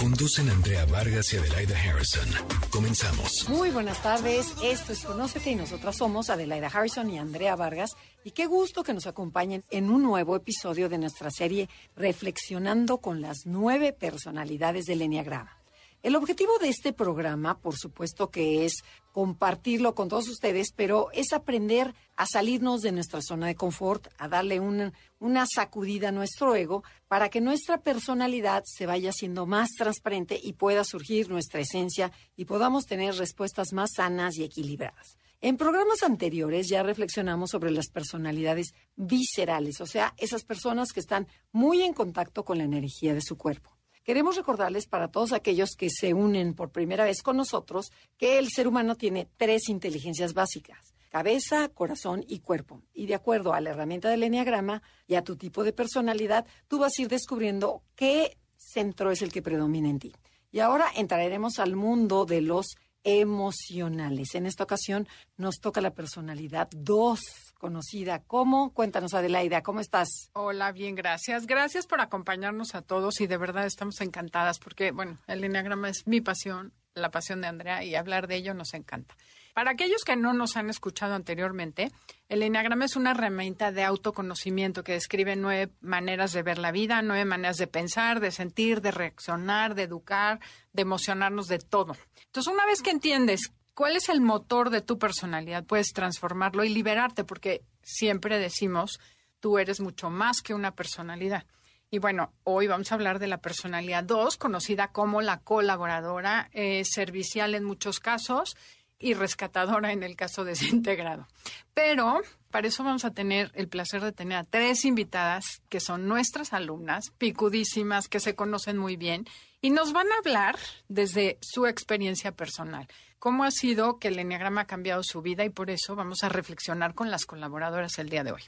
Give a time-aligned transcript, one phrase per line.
[0.00, 2.26] Conducen Andrea Vargas y Adelaida Harrison.
[2.70, 3.46] Comenzamos.
[3.50, 7.90] Muy buenas tardes, esto es Conócete y nosotras somos Adelaida Harrison y Andrea Vargas
[8.24, 13.20] y qué gusto que nos acompañen en un nuevo episodio de nuestra serie Reflexionando con
[13.20, 15.59] las nueve personalidades del Enneagrama.
[16.02, 18.76] El objetivo de este programa, por supuesto que es
[19.12, 24.26] compartirlo con todos ustedes, pero es aprender a salirnos de nuestra zona de confort, a
[24.26, 30.40] darle una, sacudida a nuestro ego para que nuestra personalidad se vaya siendo más transparente
[30.42, 35.18] y pueda surgir nuestra esencia y podamos tener respuestas más sanas y equilibradas.
[35.42, 41.26] En programas anteriores ya reflexionamos sobre las personalidades viscerales, o sea, esas personas que están
[41.52, 43.79] muy en contacto con la energía de su cuerpo.
[44.02, 48.48] Queremos recordarles para todos aquellos que se unen por primera vez con nosotros que el
[48.48, 52.82] ser humano tiene tres inteligencias básicas, cabeza, corazón y cuerpo.
[52.94, 56.78] Y de acuerdo a la herramienta del Enneagrama y a tu tipo de personalidad, tú
[56.78, 60.12] vas a ir descubriendo qué centro es el que predomina en ti.
[60.50, 64.34] Y ahora entraremos al mundo de los emocionales.
[64.34, 67.20] En esta ocasión nos toca la personalidad 2,
[67.60, 70.30] conocida como, cuéntanos Adelaida, ¿cómo estás?
[70.32, 71.46] Hola, bien, gracias.
[71.46, 76.06] Gracias por acompañarnos a todos y de verdad estamos encantadas porque, bueno, el Enneagrama es
[76.06, 79.14] mi pasión, la pasión de Andrea y hablar de ello nos encanta.
[79.52, 81.90] Para aquellos que no nos han escuchado anteriormente,
[82.28, 87.02] el Enneagrama es una herramienta de autoconocimiento que describe nueve maneras de ver la vida,
[87.02, 90.40] nueve maneras de pensar, de sentir, de reaccionar, de educar,
[90.72, 91.94] de emocionarnos, de todo.
[92.26, 96.68] Entonces, una vez que entiendes cuál es el motor de tu personalidad, puedes transformarlo y
[96.68, 99.00] liberarte, porque siempre decimos,
[99.40, 101.46] tú eres mucho más que una personalidad.
[101.90, 106.84] Y bueno, hoy vamos a hablar de la personalidad 2, conocida como la colaboradora, eh,
[106.84, 108.56] servicial en muchos casos
[109.00, 111.26] y rescatadora en el caso desintegrado.
[111.74, 112.20] Pero
[112.50, 116.52] para eso vamos a tener el placer de tener a tres invitadas que son nuestras
[116.52, 119.26] alumnas, picudísimas, que se conocen muy bien
[119.60, 120.58] y nos van a hablar
[120.88, 122.86] desde su experiencia personal.
[123.20, 126.30] Cómo ha sido que el Enneagrama ha cambiado su vida y por eso vamos a
[126.30, 128.42] reflexionar con las colaboradoras el día de hoy.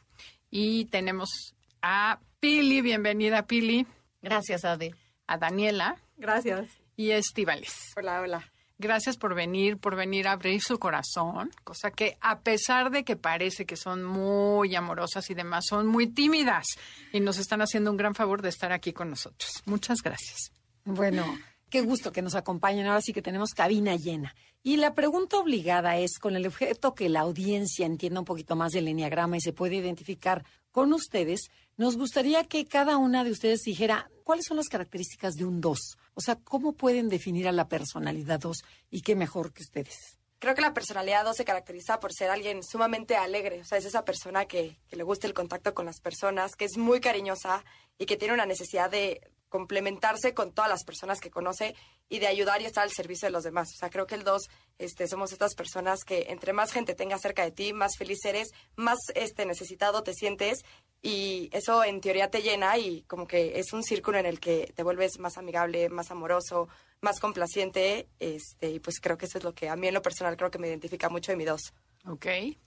[0.50, 3.86] Y tenemos a Pili, bienvenida Pili.
[4.22, 4.90] Gracias, Adi.
[5.26, 5.98] A Daniela.
[6.16, 6.70] Gracias.
[6.96, 7.92] Y a Estivales.
[7.96, 8.50] Hola, hola.
[8.78, 13.16] Gracias por venir, por venir a abrir su corazón, cosa que a pesar de que
[13.16, 16.64] parece que son muy amorosas y demás, son muy tímidas
[17.12, 19.50] y nos están haciendo un gran favor de estar aquí con nosotros.
[19.66, 20.50] Muchas gracias.
[20.84, 21.24] Bueno,
[21.72, 22.86] qué gusto que nos acompañen.
[22.86, 24.36] Ahora sí que tenemos cabina llena.
[24.62, 28.72] Y la pregunta obligada es, con el objeto que la audiencia entienda un poquito más
[28.72, 33.62] del enneagrama y se puede identificar con ustedes, nos gustaría que cada una de ustedes
[33.62, 35.96] dijera cuáles son las características de un 2.
[36.12, 40.18] O sea, ¿cómo pueden definir a la personalidad 2 y qué mejor que ustedes?
[40.40, 43.62] Creo que la personalidad 2 se caracteriza por ser alguien sumamente alegre.
[43.62, 46.66] O sea, es esa persona que, que le gusta el contacto con las personas, que
[46.66, 47.64] es muy cariñosa
[47.98, 49.22] y que tiene una necesidad de
[49.52, 51.74] complementarse con todas las personas que conoce
[52.08, 53.68] y de ayudar y estar al servicio de los demás.
[53.74, 54.48] O sea, creo que el 2
[54.78, 58.48] este, somos estas personas que entre más gente tenga cerca de ti, más feliz eres,
[58.76, 60.60] más este, necesitado te sientes
[61.02, 64.72] y eso en teoría te llena y como que es un círculo en el que
[64.74, 66.70] te vuelves más amigable, más amoroso,
[67.02, 70.00] más complaciente este, y pues creo que eso es lo que a mí en lo
[70.00, 71.60] personal creo que me identifica mucho de mi 2.
[72.06, 72.26] Ok.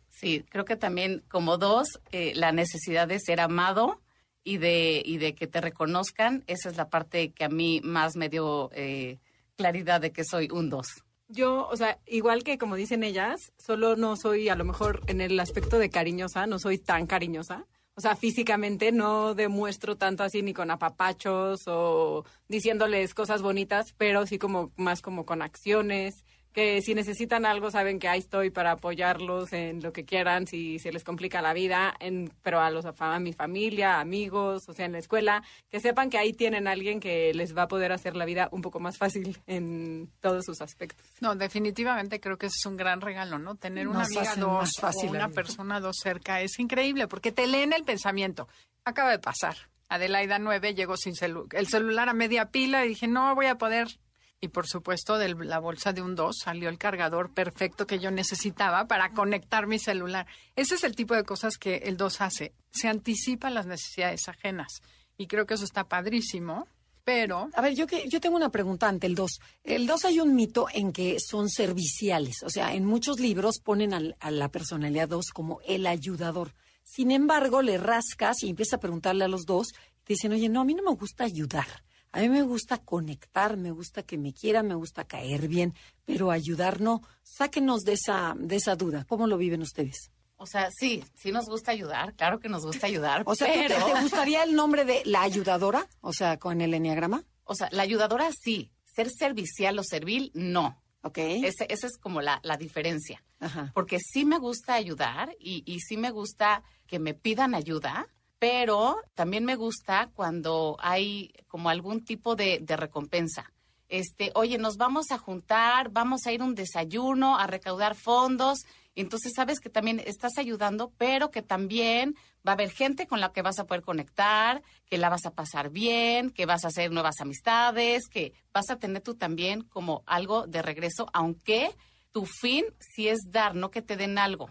[0.09, 4.01] Sí, creo que también como dos, eh, la necesidad de ser amado
[4.45, 8.15] y de, y de que te reconozcan, esa es la parte que a mí más
[8.15, 9.19] me dio eh,
[9.57, 10.87] claridad de que soy un dos.
[11.27, 15.19] Yo, o sea, igual que como dicen ellas, solo no soy a lo mejor en
[15.19, 17.65] el aspecto de cariñosa, no soy tan cariñosa.
[17.97, 24.27] O sea, físicamente no demuestro tanto así ni con apapachos o diciéndoles cosas bonitas, pero
[24.27, 26.24] sí como más como con acciones
[26.55, 30.79] que si necesitan algo saben que ahí estoy para apoyarlos en lo que quieran, si
[30.79, 34.85] se les complica la vida, en, pero a, los, a mi familia, amigos, o sea,
[34.85, 37.91] en la escuela, que sepan que ahí tienen a alguien que les va a poder
[37.91, 41.05] hacer la vida un poco más fácil en todos sus aspectos.
[41.19, 43.55] No, definitivamente creo que es un gran regalo, ¿no?
[43.55, 47.47] Tener una Nos amiga dos fácil o una persona dos cerca es increíble porque te
[47.47, 48.47] leen el pensamiento.
[48.85, 49.57] Acaba de pasar.
[49.89, 53.57] Adelaida 9 llegó sin celu el celular a media pila y dije, no voy a
[53.57, 53.99] poder
[54.45, 58.11] y por supuesto de la bolsa de un 2 salió el cargador perfecto que yo
[58.11, 60.25] necesitaba para conectar mi celular.
[60.55, 62.53] Ese es el tipo de cosas que el 2 hace.
[62.71, 64.81] Se anticipa las necesidades ajenas.
[65.17, 66.67] Y creo que eso está padrísimo.
[67.03, 69.39] Pero A ver, yo, que, yo tengo una pregunta ante el 2.
[69.63, 72.41] El 2 hay un mito en que son serviciales.
[72.43, 76.53] O sea, en muchos libros ponen al- a la personalidad 2 como el ayudador.
[76.83, 79.67] Sin embargo, le rascas y empiezas a preguntarle a los dos.
[80.07, 81.67] Dicen, oye, no, a mí no me gusta ayudar.
[82.15, 85.73] A mí me gusta conectar, me gusta que me quieran, me gusta caer bien,
[86.05, 87.01] pero ayudar no.
[87.23, 89.03] Sáquenos de esa, de esa duda.
[89.09, 90.11] ¿Cómo lo viven ustedes?
[90.37, 93.23] O sea, sí, sí nos gusta ayudar, claro que nos gusta ayudar.
[93.25, 93.85] O sea, ¿te- pero...
[93.85, 95.87] ¿te, gustaría el nombre de la ayudadora?
[95.99, 97.25] O sea, con el enneagrama.
[97.43, 100.81] O sea, la ayudadora sí, ser servicial o servil, no.
[101.01, 101.17] Ok.
[101.17, 103.21] Ese- esa es como la, la diferencia.
[103.41, 103.71] Ajá.
[103.75, 108.07] Porque sí me gusta ayudar y, y sí me gusta que me pidan ayuda,
[108.39, 113.51] pero también me gusta cuando hay como algún tipo de, de recompensa.
[113.87, 118.65] Este, oye, nos vamos a juntar, vamos a ir a un desayuno, a recaudar fondos.
[118.95, 122.15] Entonces sabes que también estás ayudando, pero que también
[122.47, 125.33] va a haber gente con la que vas a poder conectar, que la vas a
[125.33, 130.03] pasar bien, que vas a hacer nuevas amistades, que vas a tener tú también como
[130.05, 131.75] algo de regreso, aunque
[132.11, 134.49] tu fin sí es dar, no que te den algo.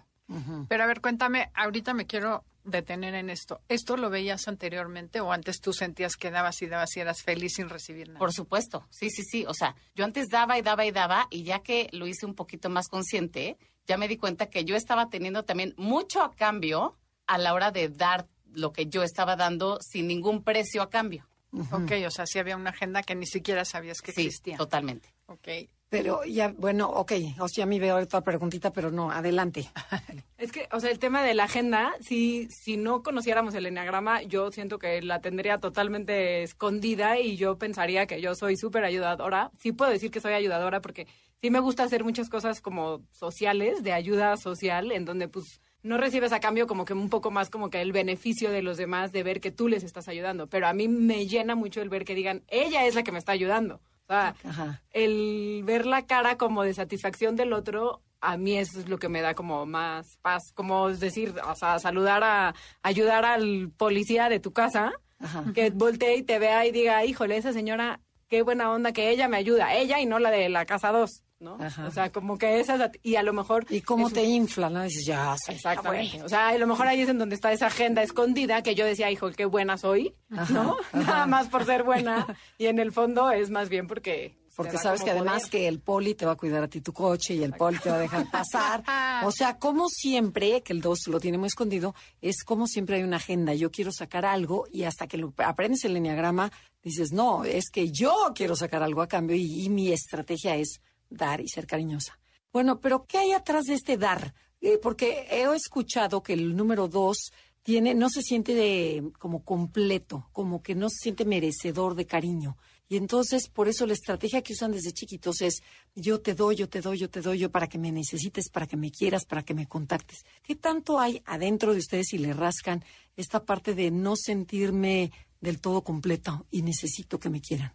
[0.69, 3.61] Pero a ver, cuéntame, ahorita me quiero detener en esto.
[3.69, 7.55] ¿Esto lo veías anteriormente o antes tú sentías que dabas y dabas y eras feliz
[7.55, 8.19] sin recibir nada?
[8.19, 9.45] Por supuesto, sí, sí, sí.
[9.47, 12.35] O sea, yo antes daba y daba y daba y ya que lo hice un
[12.35, 16.97] poquito más consciente, ya me di cuenta que yo estaba teniendo también mucho a cambio
[17.27, 21.27] a la hora de dar lo que yo estaba dando sin ningún precio a cambio.
[21.71, 24.57] Ok, o sea, sí había una agenda que ni siquiera sabías que Sí, existía.
[24.57, 25.15] totalmente.
[25.27, 25.49] Ok.
[25.89, 27.13] Pero ya, bueno, ok.
[27.39, 29.69] O sea, a mí veo otra preguntita, pero no, adelante.
[30.37, 34.21] Es que, o sea, el tema de la agenda, si, si no conociéramos el enneagrama,
[34.23, 39.53] yo siento que la tendría totalmente escondida y yo pensaría que yo soy súper ayudadora.
[39.59, 41.07] Sí puedo decir que soy ayudadora porque
[41.41, 45.97] sí me gusta hacer muchas cosas como sociales, de ayuda social, en donde pues no
[45.97, 49.13] recibes a cambio como que un poco más como que el beneficio de los demás
[49.13, 50.49] de ver que tú les estás ayudando.
[50.49, 53.19] Pero a mí me llena mucho el ver que digan, ella es la que me
[53.19, 53.81] está ayudando.
[54.05, 54.83] O sea, Ajá.
[54.91, 59.09] el ver la cara como de satisfacción del otro, a mí eso es lo que
[59.09, 64.29] me da como más paz, como es decir, o sea, saludar a, ayudar al policía
[64.29, 65.45] de tu casa, Ajá.
[65.55, 69.29] que voltee y te vea y diga, híjole, esa señora, qué buena onda que ella
[69.29, 71.59] me ayuda, ella y no la de la casa 2, ¿no?
[71.61, 71.87] Ajá.
[71.87, 73.67] O sea, como que esa, sat- y a lo mejor...
[73.71, 74.69] ¿Y cómo te un- infla?
[74.71, 74.83] ¿no?
[74.83, 76.11] Dices, ya, la Exactamente.
[76.13, 76.25] buena.
[76.25, 78.85] O sea, a lo mejor ahí es en donde está esa agenda escondida que yo
[78.85, 80.77] decía, hijo, qué buena soy, ¿no?
[80.93, 82.27] Nada más por ser buena.
[82.59, 84.43] Y en el fondo es más bien porque...
[84.57, 85.51] Porque sabes que además poder.
[85.51, 87.91] que el poli te va a cuidar a ti tu coche y el poli te
[87.91, 88.85] va a dejar pasar.
[89.27, 93.03] O sea, como siempre, que el 2 lo tiene muy escondido, es como siempre hay
[93.03, 93.53] una agenda.
[93.55, 96.53] Yo quiero sacar algo y hasta que lo aprendes el enneagrama,
[96.85, 100.81] dices, no, es que yo quiero sacar algo a cambio y, y mi estrategia es
[101.11, 102.19] dar y ser cariñosa.
[102.53, 104.35] Bueno, pero ¿qué hay atrás de este dar?
[104.61, 110.29] Eh, porque he escuchado que el número 2 tiene, no se siente de- como completo,
[110.33, 112.57] como que no se siente merecedor de cariño.
[112.89, 115.63] Y entonces, por eso la estrategia que usan desde chiquitos es
[115.95, 118.67] yo te doy, yo te doy, yo te doy, yo para que me necesites, para
[118.67, 120.25] que me quieras, para que me contactes.
[120.43, 122.85] ¿Qué tanto hay adentro de ustedes si le rascan
[123.17, 125.11] esta parte de no sentirme
[125.41, 127.73] del todo completo y necesito que me quieran?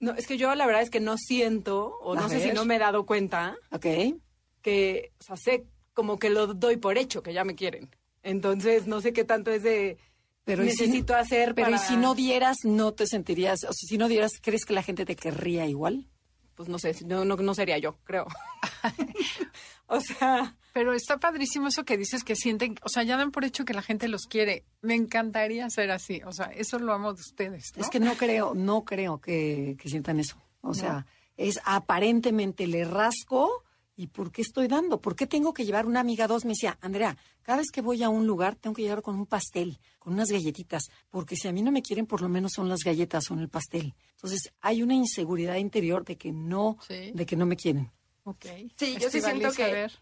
[0.00, 2.52] No, es que yo la verdad es que no siento, o A no sé si
[2.52, 3.86] no me he dado cuenta, ¿Ok?
[4.62, 5.64] que, o sea, sé
[5.94, 7.90] como que lo doy por hecho, que ya me quieren.
[8.22, 9.96] Entonces, no sé qué tanto es de
[10.44, 11.76] Pero ¿y si- necesito hacer Pero para...
[11.76, 14.82] ¿y si no dieras, no te sentirías, o sea, si no dieras, ¿crees que la
[14.82, 16.06] gente te querría igual?
[16.56, 18.26] Pues no sé, no, no, no sería yo, creo.
[19.86, 23.46] o sea, Pero está padrísimo eso que dices que sienten, o sea, ya dan por
[23.46, 24.66] hecho que la gente los quiere.
[24.82, 27.82] Me encantaría ser así, o sea, eso lo amo de ustedes, ¿no?
[27.82, 30.36] Es que no creo, no creo que, que sientan eso.
[30.60, 31.06] O sea,
[31.38, 33.64] es aparentemente le rasco
[33.96, 35.00] y ¿por qué estoy dando?
[35.00, 36.44] ¿Por qué tengo que llevar una amiga dos?
[36.44, 39.24] Me decía, Andrea, cada vez que voy a un lugar tengo que llegar con un
[39.24, 42.68] pastel, con unas galletitas, porque si a mí no me quieren, por lo menos son
[42.68, 43.94] las galletas, son el pastel.
[44.10, 47.12] Entonces, hay una inseguridad interior de que no, Sí.
[47.14, 47.90] de que no me quieren.
[48.24, 48.44] Ok.
[48.76, 49.92] Sí, yo sí siento que- a ver.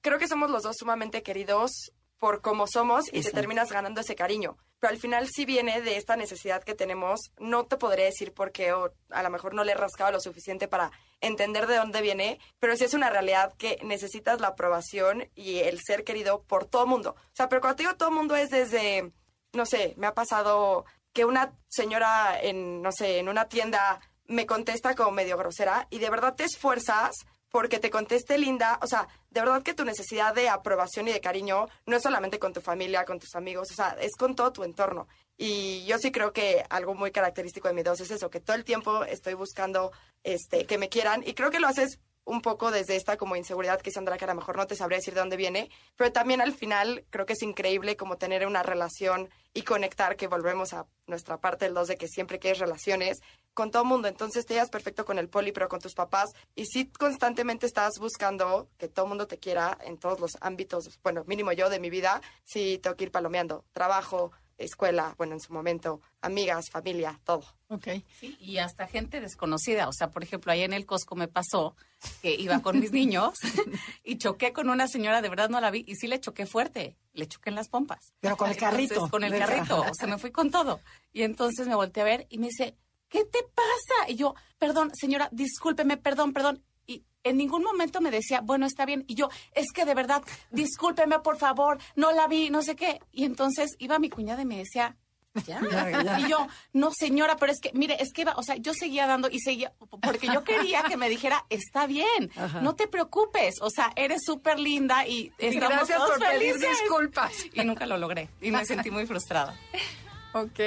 [0.00, 4.14] Creo que somos los dos sumamente queridos por cómo somos y te terminas ganando ese
[4.14, 4.58] cariño.
[4.78, 7.32] Pero al final sí viene de esta necesidad que tenemos.
[7.38, 10.20] No te podré decir por qué o a lo mejor no le he rascado lo
[10.20, 15.28] suficiente para entender de dónde viene, pero sí es una realidad que necesitas la aprobación
[15.34, 17.16] y el ser querido por todo mundo.
[17.18, 19.12] O sea, pero cuando te digo todo mundo es desde,
[19.52, 24.46] no sé, me ha pasado que una señora en, no sé, en una tienda me
[24.46, 27.16] contesta como medio grosera y de verdad te esfuerzas
[27.50, 31.20] porque te conteste linda, o sea, de verdad que tu necesidad de aprobación y de
[31.20, 34.52] cariño no es solamente con tu familia, con tus amigos, o sea, es con todo
[34.52, 35.08] tu entorno.
[35.36, 38.56] Y yo sí creo que algo muy característico de mi dos es eso, que todo
[38.56, 39.92] el tiempo estoy buscando
[40.22, 43.80] este que me quieran y creo que lo haces un poco desde esta como inseguridad
[43.80, 46.40] que Sandra que a lo mejor no te sabría decir de dónde viene, pero también
[46.40, 50.86] al final creo que es increíble como tener una relación y conectar, que volvemos a
[51.06, 53.20] nuestra parte del dos de que siempre quieres relaciones
[53.54, 54.08] con todo el mundo.
[54.08, 56.30] Entonces te llevas perfecto con el poli, pero con tus papás.
[56.54, 60.98] Y sí constantemente estás buscando que todo el mundo te quiera en todos los ámbitos,
[61.02, 63.64] bueno, mínimo yo de mi vida, sí tengo que ir palomeando.
[63.72, 64.32] Trabajo,
[64.64, 67.44] escuela, bueno, en su momento, amigas, familia, todo.
[67.68, 67.88] Ok.
[68.18, 69.88] Sí, y hasta gente desconocida.
[69.88, 71.76] O sea, por ejemplo, ahí en el Costco me pasó
[72.22, 73.34] que iba con mis niños
[74.04, 76.96] y choqué con una señora, de verdad no la vi, y sí le choqué fuerte.
[77.12, 78.12] Le choqué en las pompas.
[78.20, 79.10] Pero con el Entonces, carrito.
[79.10, 79.80] con el carrito.
[79.80, 80.80] O sea, me fui con todo.
[81.12, 82.76] Y entonces me volteé a ver y me dice,
[83.10, 84.08] ¿qué te pasa?
[84.08, 86.62] Y yo, perdón, señora, discúlpeme, perdón, perdón.
[86.86, 89.04] Y en ningún momento me decía, bueno, está bien.
[89.06, 93.00] Y yo, es que de verdad, discúlpeme, por favor, no la vi, no sé qué.
[93.12, 94.96] Y entonces iba mi cuñada y me decía,
[95.46, 95.60] ¿ya?
[96.18, 99.06] Y yo, no, señora, pero es que, mire, es que iba, o sea, yo seguía
[99.06, 102.60] dando y seguía, porque yo quería que me dijera, está bien, Ajá.
[102.60, 106.80] no te preocupes, o sea, eres súper linda y estamos gracias todos por pedir felices".
[106.80, 107.32] disculpas.
[107.52, 109.56] Y nunca lo logré y me sentí muy frustrada.
[110.32, 110.60] Ok.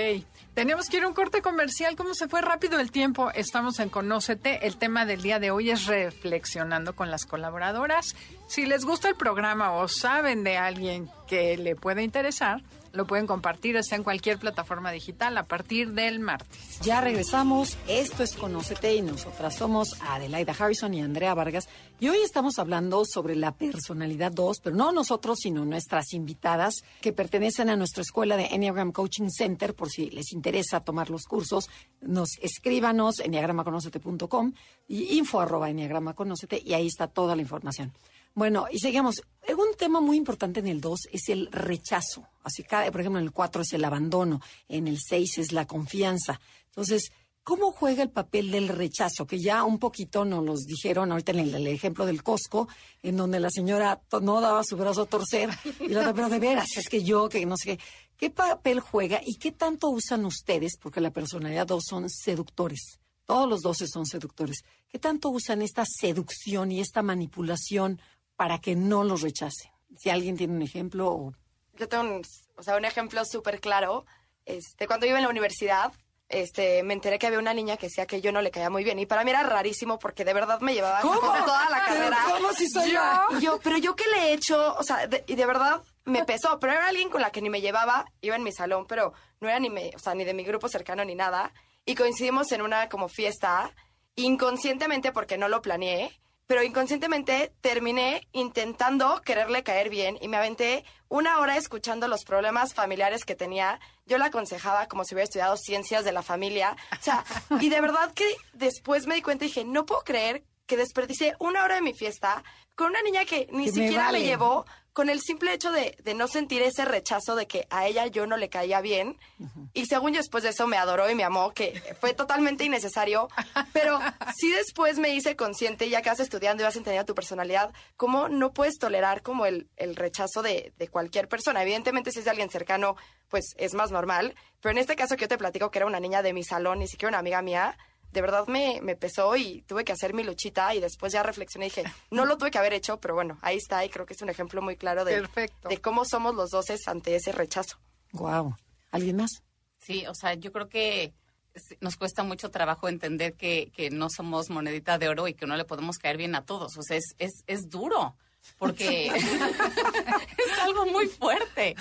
[0.54, 1.96] Tenemos que ir a un corte comercial.
[1.96, 3.32] ¿Cómo se fue rápido el tiempo?
[3.32, 4.68] Estamos en Conócete.
[4.68, 8.16] El tema del día de hoy es reflexionando con las colaboradoras.
[8.48, 12.62] Si les gusta el programa o saben de alguien que le puede interesar,
[12.94, 13.76] lo pueden compartir.
[13.76, 16.80] Está en cualquier plataforma digital a partir del martes.
[16.82, 17.76] Ya regresamos.
[17.88, 21.68] Esto es Conócete y nosotras somos Adelaida Harrison y Andrea Vargas.
[22.00, 27.14] Y hoy estamos hablando sobre la personalidad 2, pero no nosotros, sino nuestras invitadas que
[27.14, 29.74] pertenecen a nuestra escuela de Enneagram Coaching Center.
[29.74, 31.70] Por si les interesa tomar los cursos,
[32.00, 34.54] nos escríbanos enneagramaconocete.com
[34.88, 37.92] y info arroba enneagramaconocete y ahí está toda la información.
[38.36, 39.22] Bueno, y seguimos.
[39.48, 42.28] Un tema muy importante en el 2 es el rechazo.
[42.44, 45.68] Así que, por ejemplo, en el 4 es el abandono, en el 6 es la
[45.68, 46.40] confianza.
[46.68, 47.12] Entonces,
[47.44, 49.28] ¿cómo juega el papel del rechazo?
[49.28, 52.68] Que ya un poquito nos los dijeron ahorita en el, ejemplo del Costco,
[53.04, 55.50] en donde la señora no daba su brazo a torcer
[55.80, 57.84] y la otra, pero de veras, es que yo, que no sé qué.
[58.18, 60.78] ¿Qué papel juega y qué tanto usan ustedes?
[60.80, 63.00] Porque la personalidad 2 son seductores.
[63.26, 64.64] Todos los 12 son seductores.
[64.90, 68.00] ¿Qué tanto usan esta seducción y esta manipulación
[68.36, 69.72] para que no los rechacen?
[69.98, 71.34] Si alguien tiene un ejemplo o
[71.74, 72.22] Yo tengo un,
[72.58, 74.06] o sea, un ejemplo súper claro.
[74.46, 75.92] Este, cuando iba en la universidad,
[76.30, 78.84] este, me enteré que había una niña que decía que yo no le caía muy
[78.84, 78.98] bien.
[79.00, 82.18] Y para mí era rarísimo porque de verdad me llevaba con toda la ¿Pero carrera.
[82.32, 83.40] cómo si soy yo?
[83.40, 83.60] yo?
[83.64, 86.60] Pero yo qué le he hecho, o sea, de- y de verdad me pesó.
[86.60, 89.48] Pero era alguien con la que ni me llevaba, iba en mi salón, pero no
[89.48, 91.54] era ni, me, o sea, ni de mi grupo cercano ni nada.
[91.86, 93.72] Y coincidimos en una como fiesta,
[94.16, 96.12] inconscientemente porque no lo planeé,
[96.48, 102.74] pero inconscientemente terminé intentando quererle caer bien y me aventé una hora escuchando los problemas
[102.74, 103.80] familiares que tenía.
[104.06, 106.76] Yo la aconsejaba como si hubiera estudiado ciencias de la familia.
[106.92, 107.24] O sea,
[107.62, 111.36] y de verdad que después me di cuenta y dije, no puedo creer que desperdicié
[111.40, 112.44] una hora de mi fiesta
[112.76, 114.20] con una niña que ni Que me siquiera vale.
[114.20, 117.88] me llevó con el simple hecho de, de no sentir ese rechazo de que a
[117.88, 119.18] ella yo no le caía bien.
[119.74, 123.28] Y según yo después de eso me adoró y me amó, que fue totalmente innecesario.
[123.74, 124.00] Pero
[124.38, 128.30] sí después me hice consciente, ya que vas estudiando y vas entendiendo tu personalidad, cómo
[128.30, 131.64] no puedes tolerar como el, el rechazo de, de cualquier persona.
[131.64, 132.96] Evidentemente si es de alguien cercano,
[133.30, 134.36] pues es más normal.
[134.62, 136.80] Pero en este caso que yo te platico que era una niña de mi salón,
[136.80, 137.78] ni siquiera una amiga mía,
[138.14, 141.66] de verdad me, me pesó y tuve que hacer mi luchita y después ya reflexioné
[141.66, 144.14] y dije, no lo tuve que haber hecho, pero bueno, ahí está y creo que
[144.14, 145.68] es un ejemplo muy claro de, Perfecto.
[145.68, 147.78] de cómo somos los doces ante ese rechazo.
[148.14, 148.56] Wow.
[148.92, 149.44] ¿Alguien más?
[149.80, 151.14] Sí, o sea, yo creo que
[151.82, 155.56] nos cuesta mucho trabajo entender que, que no somos monedita de oro y que no
[155.56, 156.78] le podemos caer bien a todos.
[156.78, 158.16] O sea, es, es, es duro,
[158.58, 161.76] porque es algo muy fuerte.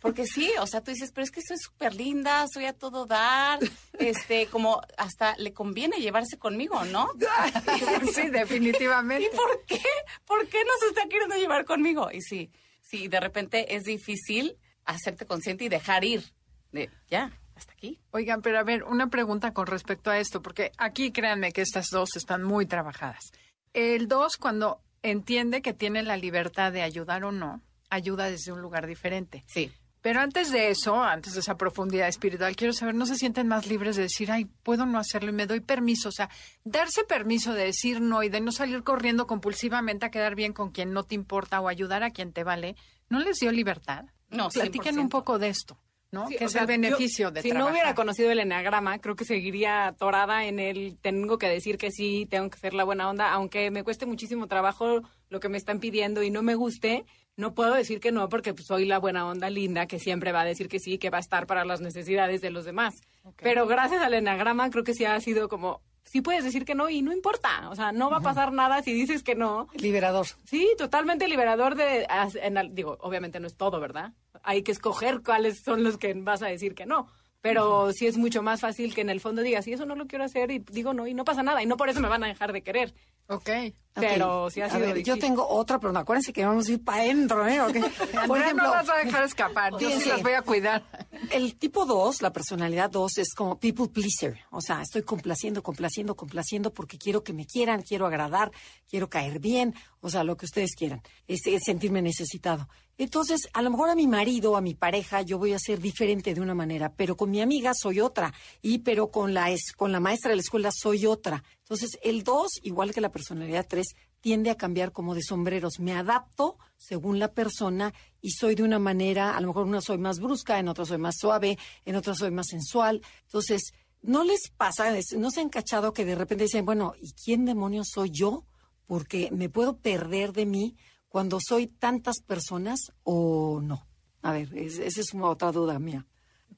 [0.00, 3.06] Porque sí, o sea, tú dices, pero es que soy súper linda, soy a todo
[3.06, 3.58] dar,
[3.98, 7.08] este, como hasta le conviene llevarse conmigo, ¿no?
[8.14, 9.28] sí, definitivamente.
[9.32, 9.82] ¿Y por qué?
[10.24, 12.10] ¿Por qué no se está queriendo llevar conmigo?
[12.12, 12.50] Y sí,
[12.80, 16.24] sí, de repente es difícil hacerte consciente y dejar ir.
[16.72, 18.00] De, ya, hasta aquí.
[18.10, 21.86] Oigan, pero a ver, una pregunta con respecto a esto, porque aquí créanme que estas
[21.90, 23.32] dos están muy trabajadas.
[23.72, 28.60] El dos, cuando entiende que tiene la libertad de ayudar o no, ayuda desde un
[28.60, 29.44] lugar diferente.
[29.46, 29.70] Sí.
[30.02, 33.66] Pero antes de eso, antes de esa profundidad espiritual, quiero saber, ¿no se sienten más
[33.66, 36.10] libres de decir, ay, puedo no hacerlo y me doy permiso?
[36.10, 36.30] O sea,
[36.62, 40.70] darse permiso de decir no y de no salir corriendo compulsivamente a quedar bien con
[40.70, 42.76] quien no te importa o ayudar a quien te vale,
[43.08, 44.04] ¿no les dio libertad?
[44.30, 45.00] No, Platiquen 100%.
[45.00, 45.76] un poco de esto,
[46.10, 46.28] ¿no?
[46.28, 47.68] Sí, que es sea, el beneficio yo, de Si trabajar.
[47.68, 51.90] no hubiera conocido el enneagrama, creo que seguiría atorada en el tengo que decir que
[51.90, 55.58] sí, tengo que ser la buena onda, aunque me cueste muchísimo trabajo lo que me
[55.58, 57.04] están pidiendo y no me guste,
[57.36, 60.42] no puedo decir que no porque pues, soy la buena onda linda que siempre va
[60.42, 62.94] a decir que sí, que va a estar para las necesidades de los demás.
[63.36, 66.88] Pero gracias al enneagrama creo que sí ha sido como sí puedes decir que no
[66.88, 69.68] y no importa, o sea, no va a pasar nada si dices que no.
[69.74, 70.26] Liberador.
[70.44, 72.06] Sí, totalmente liberador de,
[72.42, 74.12] en digo, obviamente no es todo, ¿verdad?
[74.42, 77.08] Hay que escoger cuáles son los que vas a decir que no.
[77.46, 80.06] Pero sí es mucho más fácil que en el fondo digas, y eso no lo
[80.06, 82.24] quiero hacer, y digo no, y no pasa nada, y no por eso me van
[82.24, 82.94] a dejar de querer.
[83.28, 83.50] Ok.
[83.94, 86.84] Pero sí ha A sido ver, yo tengo otra, pero acuérdense que vamos a ir
[86.84, 87.62] para adentro, ¿eh?
[87.62, 87.76] Ok.
[88.26, 89.72] Por ejemplo, no las va a dejar escapar.
[89.78, 90.84] Yo sí las voy a cuidar.
[91.32, 94.38] el tipo 2, la personalidad 2, es como people pleaser.
[94.50, 98.52] O sea, estoy complaciendo, complaciendo, complaciendo porque quiero que me quieran, quiero agradar,
[98.88, 102.68] quiero caer bien, o sea, lo que ustedes quieran, es, es sentirme necesitado.
[102.98, 106.32] Entonces, a lo mejor a mi marido, a mi pareja, yo voy a ser diferente
[106.34, 109.92] de una manera, pero con mi amiga soy otra, y pero con la, es- con
[109.92, 111.44] la maestra de la escuela soy otra.
[111.58, 113.86] Entonces, el 2, igual que la personalidad 3,
[114.20, 115.78] tiende a cambiar como de sombreros.
[115.78, 119.98] Me adapto según la persona y soy de una manera, a lo mejor una soy
[119.98, 123.02] más brusca, en otra soy más suave, en otra soy más sensual.
[123.26, 123.72] Entonces,
[124.02, 127.88] ¿no les pasa, no se han cachado que de repente dicen, bueno, ¿y quién demonios
[127.92, 128.46] soy yo?
[128.86, 130.76] Porque me puedo perder de mí
[131.16, 133.86] cuando soy tantas personas o no.
[134.20, 136.04] A ver, es- esa es una otra duda mía.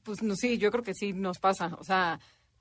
[0.02, 1.76] Pues no, sí, yo creo que sí nos pasa.
[1.78, 2.18] O sea,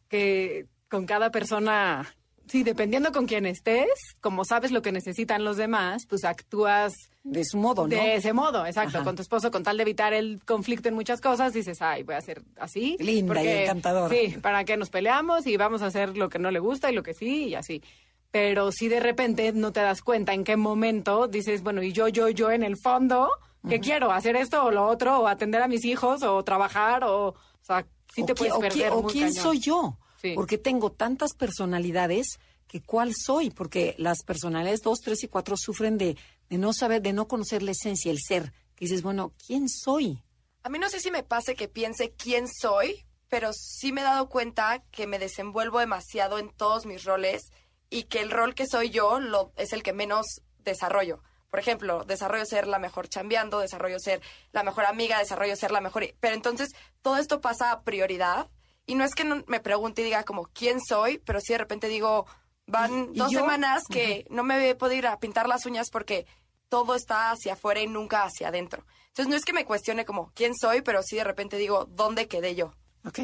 [0.07, 2.05] que con cada persona,
[2.47, 3.89] sí, dependiendo con quién estés,
[4.21, 7.95] como sabes lo que necesitan los demás, pues actúas De su modo, ¿no?
[7.95, 8.97] de ese modo, exacto.
[8.97, 9.03] Ajá.
[9.03, 12.13] Con tu esposo, con tal de evitar el conflicto en muchas cosas, dices, ay, voy
[12.13, 12.95] a ser así.
[12.99, 14.13] Linda y encantadora.
[14.15, 16.93] Sí, para que nos peleamos y vamos a hacer lo que no le gusta y
[16.95, 17.81] lo que sí y así.
[18.31, 22.07] Pero si de repente no te das cuenta en qué momento dices, bueno, y yo,
[22.07, 23.29] yo, yo en el fondo,
[23.67, 24.11] ¿qué quiero?
[24.11, 25.19] ¿Hacer esto o lo otro?
[25.21, 26.23] ¿O atender a mis hijos?
[26.23, 27.03] ¿O trabajar?
[27.05, 29.43] O, o sea, sí o te puedes o perder o muy quién cañón.
[29.43, 30.33] soy yo Sí.
[30.35, 35.97] porque tengo tantas personalidades que cuál soy porque las personalidades 2, 3 y 4 sufren
[35.99, 36.17] de,
[36.49, 40.23] de no saber de no conocer la esencia el ser que dices bueno quién soy
[40.63, 44.03] A mí no sé si me pase que piense quién soy, pero sí me he
[44.03, 47.51] dado cuenta que me desenvuelvo demasiado en todos mis roles
[47.89, 50.25] y que el rol que soy yo lo, es el que menos
[50.59, 51.21] desarrollo.
[51.49, 55.79] Por ejemplo, desarrollo ser la mejor chambeando, desarrollo ser la mejor amiga, desarrollo ser la
[55.81, 56.05] mejor...
[56.19, 56.69] Pero entonces
[57.01, 58.49] todo esto pasa a prioridad
[58.85, 61.59] y no es que no me pregunte y diga como quién soy, pero sí de
[61.59, 62.25] repente digo,
[62.65, 65.89] van ¿Y- y dos semanas que no me he podido ir a pintar las uñas
[65.89, 66.25] porque
[66.69, 68.85] todo está hacia afuera y nunca hacia adentro.
[69.07, 72.27] Entonces no es que me cuestione como quién soy, pero sí de repente digo, ¿dónde
[72.27, 72.73] quedé yo?
[73.05, 73.19] Ok,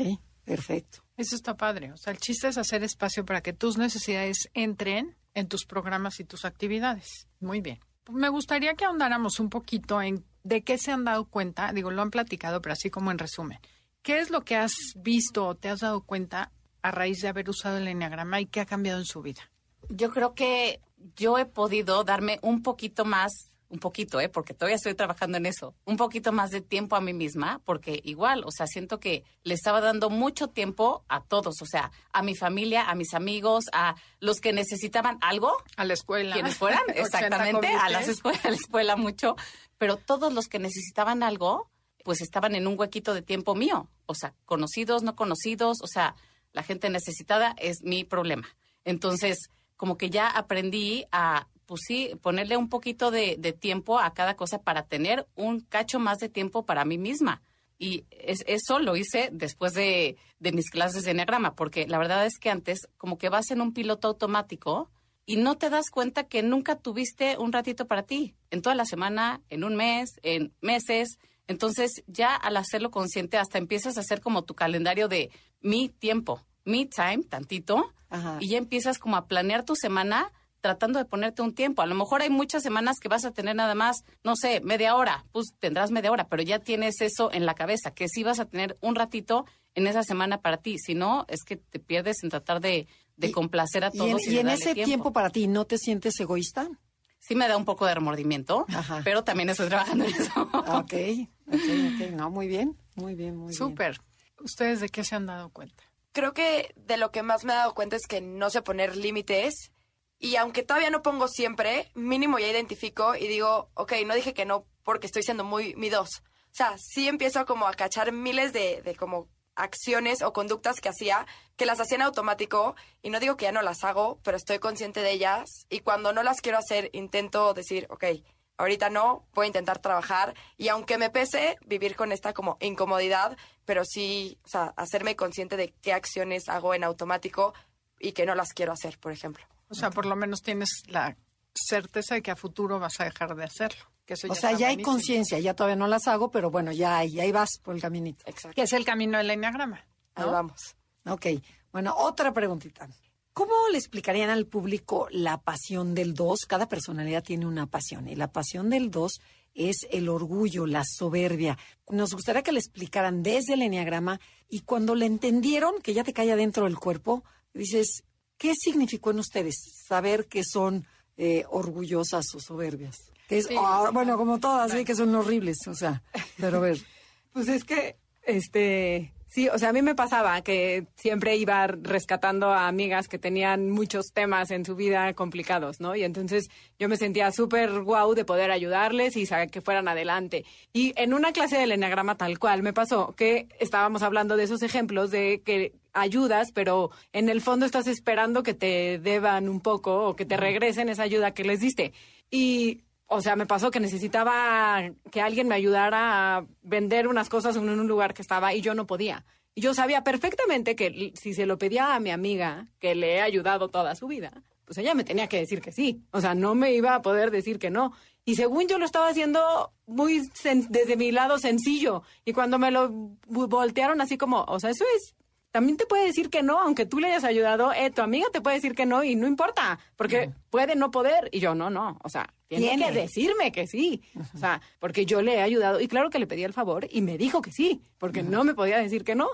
[0.45, 1.91] perfecto Eso está padre.
[1.91, 6.19] O sea, el chiste es hacer espacio para que tus necesidades entren en tus programas
[6.19, 7.27] y tus actividades.
[7.39, 7.79] Muy bien.
[8.11, 11.71] Me gustaría que ahondáramos un poquito en de qué se han dado cuenta.
[11.71, 13.59] Digo, lo han platicado, pero así como en resumen.
[14.01, 16.51] ¿Qué es lo que has visto o te has dado cuenta
[16.81, 19.41] a raíz de haber usado el enneagrama y qué ha cambiado en su vida?
[19.89, 20.81] Yo creo que
[21.15, 24.29] yo he podido darme un poquito más, un poquito, ¿eh?
[24.29, 27.99] porque todavía estoy trabajando en eso, un poquito más de tiempo a mí misma, porque
[28.03, 32.21] igual, o sea, siento que le estaba dando mucho tiempo a todos, o sea, a
[32.21, 36.35] mi familia, a mis amigos, a los que necesitaban algo, A la escuela.
[36.35, 38.09] quienes fueran, 80 exactamente, a, las comités.
[38.09, 39.35] escuela, a la escuela mucho,
[39.79, 41.71] pero todos los que necesitaban algo,
[42.03, 46.15] pues estaban en un huequito de tiempo mío, o sea, conocidos, no conocidos, o sea,
[46.51, 48.47] la gente necesitada es mi problema.
[48.85, 54.13] Entonces, como que ya aprendí a, pues sí, ponerle un poquito de, de tiempo a
[54.13, 57.41] cada cosa para tener un cacho más de tiempo para mí misma.
[57.79, 62.25] Y es- eso lo hice después de, de mis clases de enneagrama, porque la verdad
[62.27, 64.91] es que antes como que vas en un piloto automático
[65.25, 68.85] y no te das cuenta que nunca tuviste un ratito para ti, en toda la
[68.85, 71.17] semana, en un mes, en meses.
[71.47, 76.39] Entonces ya al hacerlo consciente hasta empiezas a hacer como tu calendario de mi tiempo,
[76.65, 78.37] mi time, tantito, Ajá.
[78.39, 80.31] y ya empiezas como a planear tu semana
[80.63, 81.81] tratando de ponerte un tiempo.
[81.81, 84.95] A lo mejor hay muchas semanas que vas a tener nada más, no sé, media
[84.95, 88.39] hora, pues tendrás media hora, pero ya tienes eso en la cabeza, que sí vas
[88.39, 89.45] a tener un ratito
[89.75, 90.77] en esa semana para ti.
[90.79, 94.23] Si no, es que te pierdes en tratar de, de Y- complacer a y todos.
[94.25, 95.11] en, y y en darle ese tiempo.
[95.11, 96.69] para ti no te sientes egoísta
[97.19, 99.01] Sí me da un poco de remordimiento, Ajá.
[99.03, 100.31] pero también estoy trabajando en eso.
[100.53, 100.93] Ah, ok
[101.47, 101.53] ok
[102.01, 103.99] ok no muy bien muy bien muy bien Súper.
[104.41, 105.83] ¿Ustedes de qué se han dado cuenta?
[106.13, 108.95] Creo que de lo que más me he dado cuenta es que no sé poner
[108.97, 109.71] límites
[110.23, 114.45] y aunque todavía no pongo siempre, mínimo ya identifico y digo, ok, no dije que
[114.45, 116.23] no porque estoy siendo muy mi dos.
[116.45, 120.87] O sea, sí empiezo como a cachar miles de, de como acciones o conductas que
[120.87, 124.37] hacía, que las hacía en automático y no digo que ya no las hago, pero
[124.37, 128.05] estoy consciente de ellas y cuando no las quiero hacer intento decir, ok,
[128.55, 133.37] ahorita no, voy a intentar trabajar y aunque me pese, vivir con esta como incomodidad,
[133.65, 137.53] pero sí, o sea, hacerme consciente de qué acciones hago en automático
[137.99, 139.45] y que no las quiero hacer, por ejemplo.
[139.73, 141.17] O sea, por lo menos tienes la
[141.53, 143.83] certeza de que a futuro vas a dejar de hacerlo.
[144.05, 146.73] Que eso o ya sea ya hay conciencia ya todavía no las hago pero bueno
[146.73, 148.53] ya ahí ahí vas por el caminito Exacto.
[148.53, 149.85] Que es el camino del enneagrama.
[150.15, 150.31] Ahí ¿no?
[150.31, 150.75] vamos.
[151.05, 151.27] Ok,
[151.71, 152.87] bueno, otra preguntita.
[153.33, 156.45] ¿Cómo le explicarían al público la pasión del 2?
[156.47, 159.19] Cada personalidad tiene una pasión y la pasión del 2
[159.55, 161.57] es el orgullo, la soberbia.
[161.89, 166.13] Nos gustaría que le explicaran desde el enneagrama y cuando le entendieron que ya te
[166.13, 168.03] cae adentro del cuerpo, dices,
[168.43, 169.55] ¿qué significó en ustedes
[169.87, 173.09] saber que son eh, orgullosas o soberbias?
[173.29, 173.55] Que es, Sí.
[173.57, 174.83] ah, bueno, como todas, ¿sí?
[174.83, 176.03] que son horribles, o sea,
[176.37, 176.77] pero a ver.
[177.31, 182.51] Pues es que, este, sí, o sea, a mí me pasaba que siempre iba rescatando
[182.51, 185.95] a amigas que tenían muchos temas en su vida complicados, ¿no?
[185.95, 190.45] Y entonces yo me sentía súper guau de poder ayudarles y saber que fueran adelante.
[190.73, 194.61] Y en una clase del enagrama tal cual me pasó que estábamos hablando de esos
[194.61, 200.07] ejemplos de que ayudas, pero en el fondo estás esperando que te deban un poco
[200.07, 201.93] o que te regresen esa ayuda que les diste.
[202.29, 207.55] Y o sea, me pasó que necesitaba que alguien me ayudara a vender unas cosas
[207.55, 209.23] en un lugar que estaba y yo no podía.
[209.55, 213.21] Y yo sabía perfectamente que si se lo pedía a mi amiga, que le he
[213.21, 216.01] ayudado toda su vida, pues ella me tenía que decir que sí.
[216.11, 217.93] O sea, no me iba a poder decir que no.
[218.25, 220.21] Y según yo lo estaba haciendo muy
[220.69, 222.01] desde mi lado sencillo.
[222.25, 222.89] Y cuando me lo
[223.27, 225.13] voltearon así como, o sea, eso es
[225.53, 228.41] también te puede decir que no, aunque tú le hayas ayudado, eh, tu amiga te
[228.41, 231.29] puede decir que no y no importa, porque puede no poder.
[231.31, 232.87] Y yo, no, no, o sea, tiene, Tiene.
[232.87, 234.01] que decirme que sí.
[234.33, 237.01] O sea, porque yo le he ayudado y claro que le pedí el favor y
[237.03, 239.29] me dijo que sí, porque no me podía decir que no.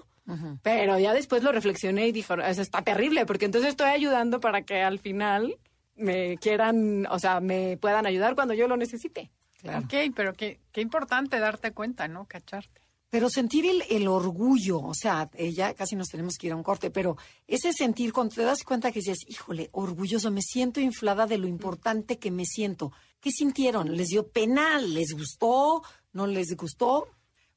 [0.61, 4.63] Pero ya después lo reflexioné y dije, eso está terrible, porque entonces estoy ayudando para
[4.63, 5.57] que al final
[5.95, 9.31] me quieran, o sea, me puedan ayudar cuando yo lo necesite.
[9.61, 9.85] Claro.
[9.85, 12.25] Ok, pero qué, qué importante darte cuenta, ¿no?
[12.25, 12.81] Cacharte.
[13.09, 16.55] Pero sentir el, el orgullo, o sea, eh, ya casi nos tenemos que ir a
[16.55, 17.17] un corte, pero
[17.47, 21.47] ese sentir, cuando te das cuenta que dices, híjole, orgulloso, me siento inflada de lo
[21.47, 22.91] importante que me siento.
[23.19, 23.97] ¿Qué sintieron?
[23.97, 24.79] ¿Les dio pena?
[24.79, 25.81] ¿Les gustó?
[26.13, 27.07] ¿No les gustó?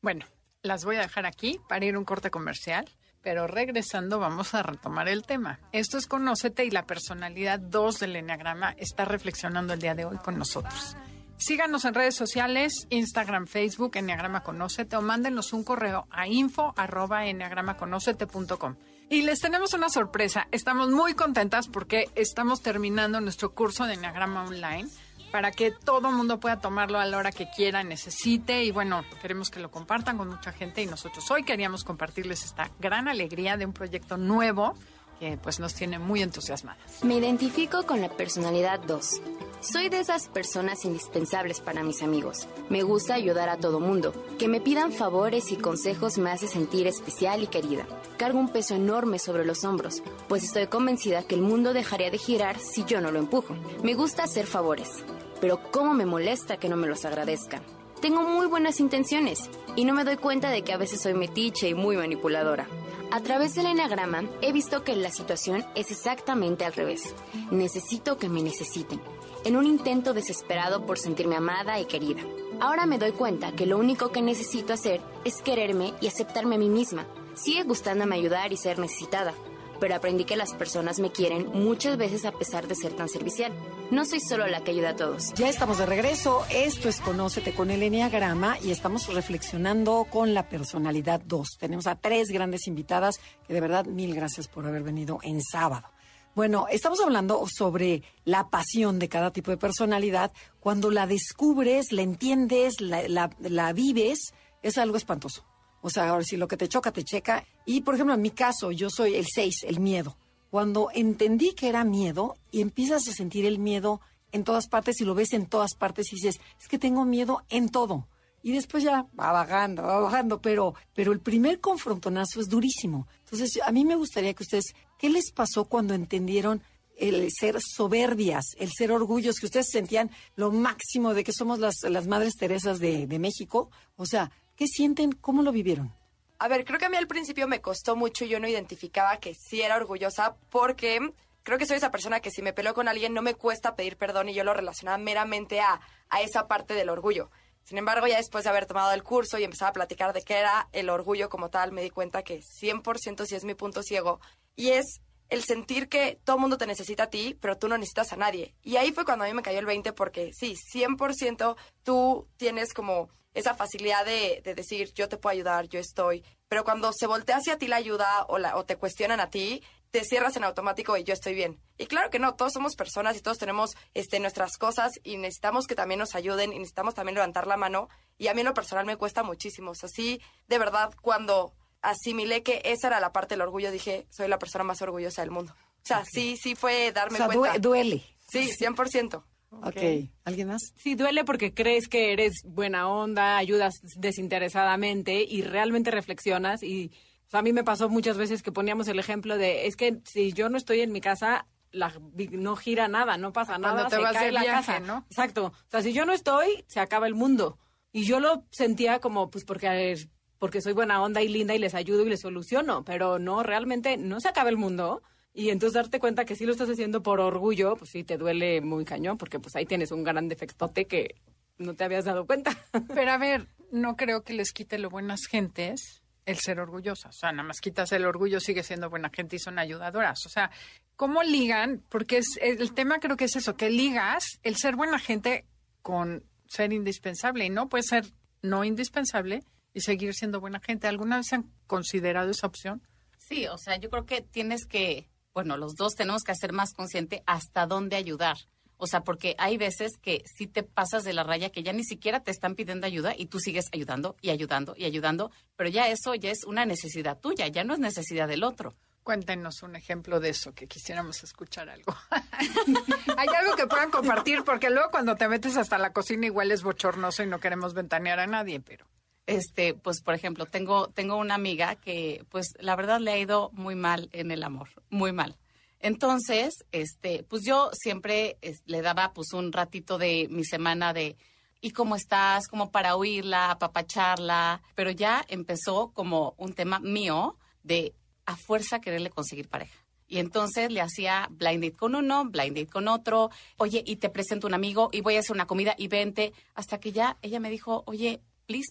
[0.00, 0.24] Bueno,
[0.62, 2.88] las voy a dejar aquí para ir a un corte comercial,
[3.20, 5.60] pero regresando vamos a retomar el tema.
[5.72, 10.16] Esto es Conócete y la personalidad 2 del Enneagrama está reflexionando el día de hoy
[10.16, 10.96] con nosotros.
[11.36, 17.26] Síganos en redes sociales, Instagram, Facebook, Enneagrama Conócete o mándenos un correo a info arroba
[17.26, 18.76] enneagramaconócete.com.
[19.10, 20.48] Y les tenemos una sorpresa.
[20.52, 24.88] Estamos muy contentas porque estamos terminando nuestro curso de Enneagrama Online
[25.32, 28.64] para que todo mundo pueda tomarlo a la hora que quiera, necesite.
[28.64, 32.70] Y bueno, queremos que lo compartan con mucha gente y nosotros hoy queríamos compartirles esta
[32.78, 34.76] gran alegría de un proyecto nuevo
[35.22, 37.04] que pues nos tiene muy entusiasmadas.
[37.04, 39.20] Me identifico con la personalidad 2.
[39.60, 42.48] Soy de esas personas indispensables para mis amigos.
[42.70, 44.12] Me gusta ayudar a todo mundo.
[44.40, 47.86] Que me pidan favores y consejos me hace sentir especial y querida.
[48.16, 52.18] Cargo un peso enorme sobre los hombros, pues estoy convencida que el mundo dejaría de
[52.18, 53.54] girar si yo no lo empujo.
[53.84, 55.04] Me gusta hacer favores,
[55.40, 57.62] pero cómo me molesta que no me los agradezcan.
[58.00, 61.68] Tengo muy buenas intenciones y no me doy cuenta de que a veces soy metiche
[61.68, 62.66] y muy manipuladora.
[63.14, 67.14] A través del enagrama he visto que la situación es exactamente al revés.
[67.50, 69.02] Necesito que me necesiten,
[69.44, 72.22] en un intento desesperado por sentirme amada y querida.
[72.58, 76.58] Ahora me doy cuenta que lo único que necesito hacer es quererme y aceptarme a
[76.58, 77.06] mí misma.
[77.34, 79.34] Sigue gustándome ayudar y ser necesitada,
[79.82, 83.52] pero aprendí que las personas me quieren muchas veces a pesar de ser tan servicial.
[83.90, 85.34] No soy solo la que ayuda a todos.
[85.34, 86.44] Ya estamos de regreso.
[86.52, 91.56] Esto es Conócete con el Enneagrama y estamos reflexionando con la personalidad 2.
[91.58, 95.88] Tenemos a tres grandes invitadas que de verdad mil gracias por haber venido en sábado.
[96.36, 100.30] Bueno, estamos hablando sobre la pasión de cada tipo de personalidad.
[100.60, 105.44] Cuando la descubres, la entiendes, la, vives, es algo espantoso.
[105.80, 107.44] O sea, ahora si lo que te choca, te checa.
[107.64, 110.16] Y, por ejemplo, en mi caso, yo soy el 6, el miedo.
[110.50, 114.00] Cuando entendí que era miedo y empiezas a sentir el miedo
[114.32, 117.42] en todas partes y lo ves en todas partes y dices, es que tengo miedo
[117.48, 118.08] en todo.
[118.42, 123.06] Y después ya va bajando, va bajando, pero, pero el primer confrontonazo es durísimo.
[123.24, 126.62] Entonces, a mí me gustaría que ustedes, ¿qué les pasó cuando entendieron
[126.96, 131.76] el ser soberbias, el ser orgullos, que ustedes sentían lo máximo de que somos las,
[131.88, 133.70] las Madres Teresas de, de México?
[133.96, 135.12] O sea, ¿qué sienten?
[135.12, 135.94] ¿Cómo lo vivieron?
[136.42, 139.32] A ver, creo que a mí al principio me costó mucho, yo no identificaba que
[139.32, 141.12] sí era orgullosa porque
[141.44, 143.96] creo que soy esa persona que si me peleo con alguien no me cuesta pedir
[143.96, 147.30] perdón y yo lo relacionaba meramente a, a esa parte del orgullo.
[147.62, 150.38] Sin embargo, ya después de haber tomado el curso y empezar a platicar de qué
[150.40, 154.18] era el orgullo como tal, me di cuenta que 100% sí es mi punto ciego
[154.56, 158.12] y es el sentir que todo mundo te necesita a ti, pero tú no necesitas
[158.12, 158.56] a nadie.
[158.64, 162.74] Y ahí fue cuando a mí me cayó el 20 porque sí, 100% tú tienes
[162.74, 167.06] como esa facilidad de, de decir yo te puedo ayudar, yo estoy, pero cuando se
[167.06, 170.44] voltea hacia ti la ayuda o, la, o te cuestionan a ti, te cierras en
[170.44, 171.60] automático y yo estoy bien.
[171.76, 175.66] Y claro que no, todos somos personas y todos tenemos este, nuestras cosas y necesitamos
[175.66, 177.88] que también nos ayuden y necesitamos también levantar la mano.
[178.16, 179.72] Y a mí en lo personal me cuesta muchísimo.
[179.72, 180.18] O sea, sí,
[180.48, 184.64] de verdad, cuando asimilé que esa era la parte del orgullo, dije, soy la persona
[184.64, 185.52] más orgullosa del mundo.
[185.52, 187.52] O sea, sí, sí fue darme o sea, cuenta.
[187.58, 188.02] due- duele.
[188.30, 189.22] Sí, 100%.
[189.60, 190.10] Ok.
[190.24, 190.72] ¿Alguien más?
[190.76, 196.62] Sí, duele porque crees que eres buena onda, ayudas desinteresadamente y realmente reflexionas.
[196.62, 196.92] Y
[197.26, 200.00] o sea, a mí me pasó muchas veces que poníamos el ejemplo de, es que
[200.04, 201.92] si yo no estoy en mi casa, la,
[202.32, 204.80] no gira nada, no pasa Cuando nada, te se vas cae de la viaje, casa.
[204.80, 205.06] ¿no?
[205.08, 205.46] Exacto.
[205.46, 207.58] O sea, si yo no estoy, se acaba el mundo.
[207.92, 211.74] Y yo lo sentía como, pues, porque, porque soy buena onda y linda y les
[211.74, 212.84] ayudo y les soluciono.
[212.84, 215.02] Pero no, realmente no se acaba el mundo.
[215.34, 218.60] Y entonces darte cuenta que sí lo estás haciendo por orgullo, pues sí te duele
[218.60, 221.14] muy cañón, porque pues ahí tienes un gran defectote que
[221.58, 222.52] no te habías dado cuenta.
[222.94, 227.16] Pero a ver, no creo que les quite lo buenas gentes el ser orgullosas.
[227.16, 230.24] O sea, nada más quitas el orgullo, sigue siendo buena gente y son ayudadoras.
[230.26, 230.50] O sea,
[230.96, 231.82] ¿cómo ligan?
[231.88, 235.46] Porque es, el tema creo que es eso, que ligas el ser buena gente
[235.80, 237.46] con ser indispensable.
[237.46, 238.04] Y no puede ser
[238.42, 239.42] no indispensable
[239.74, 240.86] y seguir siendo buena gente.
[240.86, 242.82] ¿Alguna vez han considerado esa opción?
[243.18, 246.72] Sí, o sea, yo creo que tienes que, bueno, los dos tenemos que hacer más
[246.74, 248.36] consciente hasta dónde ayudar.
[248.76, 251.84] O sea, porque hay veces que si te pasas de la raya que ya ni
[251.84, 255.86] siquiera te están pidiendo ayuda y tú sigues ayudando y ayudando y ayudando, pero ya
[255.88, 258.74] eso ya es una necesidad tuya, ya no es necesidad del otro.
[259.04, 261.94] Cuéntenos un ejemplo de eso, que quisiéramos escuchar algo.
[263.16, 266.64] Hay algo que puedan compartir, porque luego cuando te metes hasta la cocina igual es
[266.64, 268.86] bochornoso y no queremos ventanear a nadie, pero...
[269.26, 273.50] Este, pues por ejemplo, tengo tengo una amiga que pues la verdad le ha ido
[273.52, 275.36] muy mal en el amor, muy mal.
[275.78, 281.16] Entonces, este, pues yo siempre le daba pues un ratito de mi semana de
[281.60, 282.48] ¿y cómo estás?
[282.48, 287.94] como para oírla, apapacharla, pero ya empezó como un tema mío de
[288.26, 289.78] a fuerza quererle conseguir pareja.
[290.08, 294.54] Y entonces le hacía blind con uno, blind con otro, oye, y te presento un
[294.54, 297.82] amigo y voy a hacer una comida y vente, hasta que ya ella me dijo,
[297.86, 298.20] oye,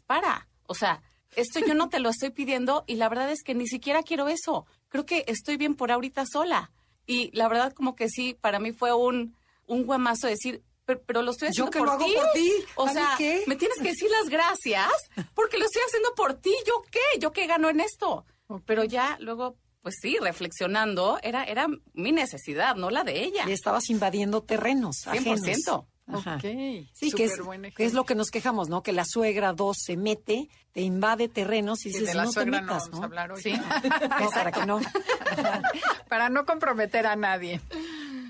[0.06, 0.48] para.
[0.68, 1.02] O sea,
[1.36, 4.28] esto yo no te lo estoy pidiendo y la verdad es que ni siquiera quiero
[4.28, 4.66] eso.
[4.90, 6.72] Creo que estoy bien por ahorita sola.
[7.08, 11.22] Y la verdad como que sí, para mí fue un, un guamazo decir, pero, pero
[11.22, 12.14] lo estoy Yo haciendo que por lo hago ti.
[12.16, 12.52] por ti.
[12.76, 13.44] O ¿A mí sea, qué?
[13.48, 14.90] me tienes que decir las gracias
[15.34, 16.54] porque lo estoy haciendo por ti.
[16.68, 17.20] ¿Yo qué?
[17.20, 18.26] ¿Yo qué gano en esto?
[18.66, 23.46] Pero ya luego, pues sí, reflexionando, era, era mi necesidad, no la de ella.
[23.48, 25.40] Y estabas invadiendo terrenos ajenos.
[26.12, 26.18] 100%.
[26.20, 26.40] Ajá.
[26.40, 27.40] Sí, que es,
[27.76, 28.84] que lo que nos quejamos, ¿no?
[28.84, 32.34] Que la suegra dos se mete, te invade terrenos y dices, de la no te
[32.34, 33.02] suegra no metas, vamos ¿no?
[33.02, 33.42] a hablar hoy.
[33.42, 33.54] Sí.
[34.20, 34.80] No, para que no.
[36.10, 37.62] Para no comprometer a nadie.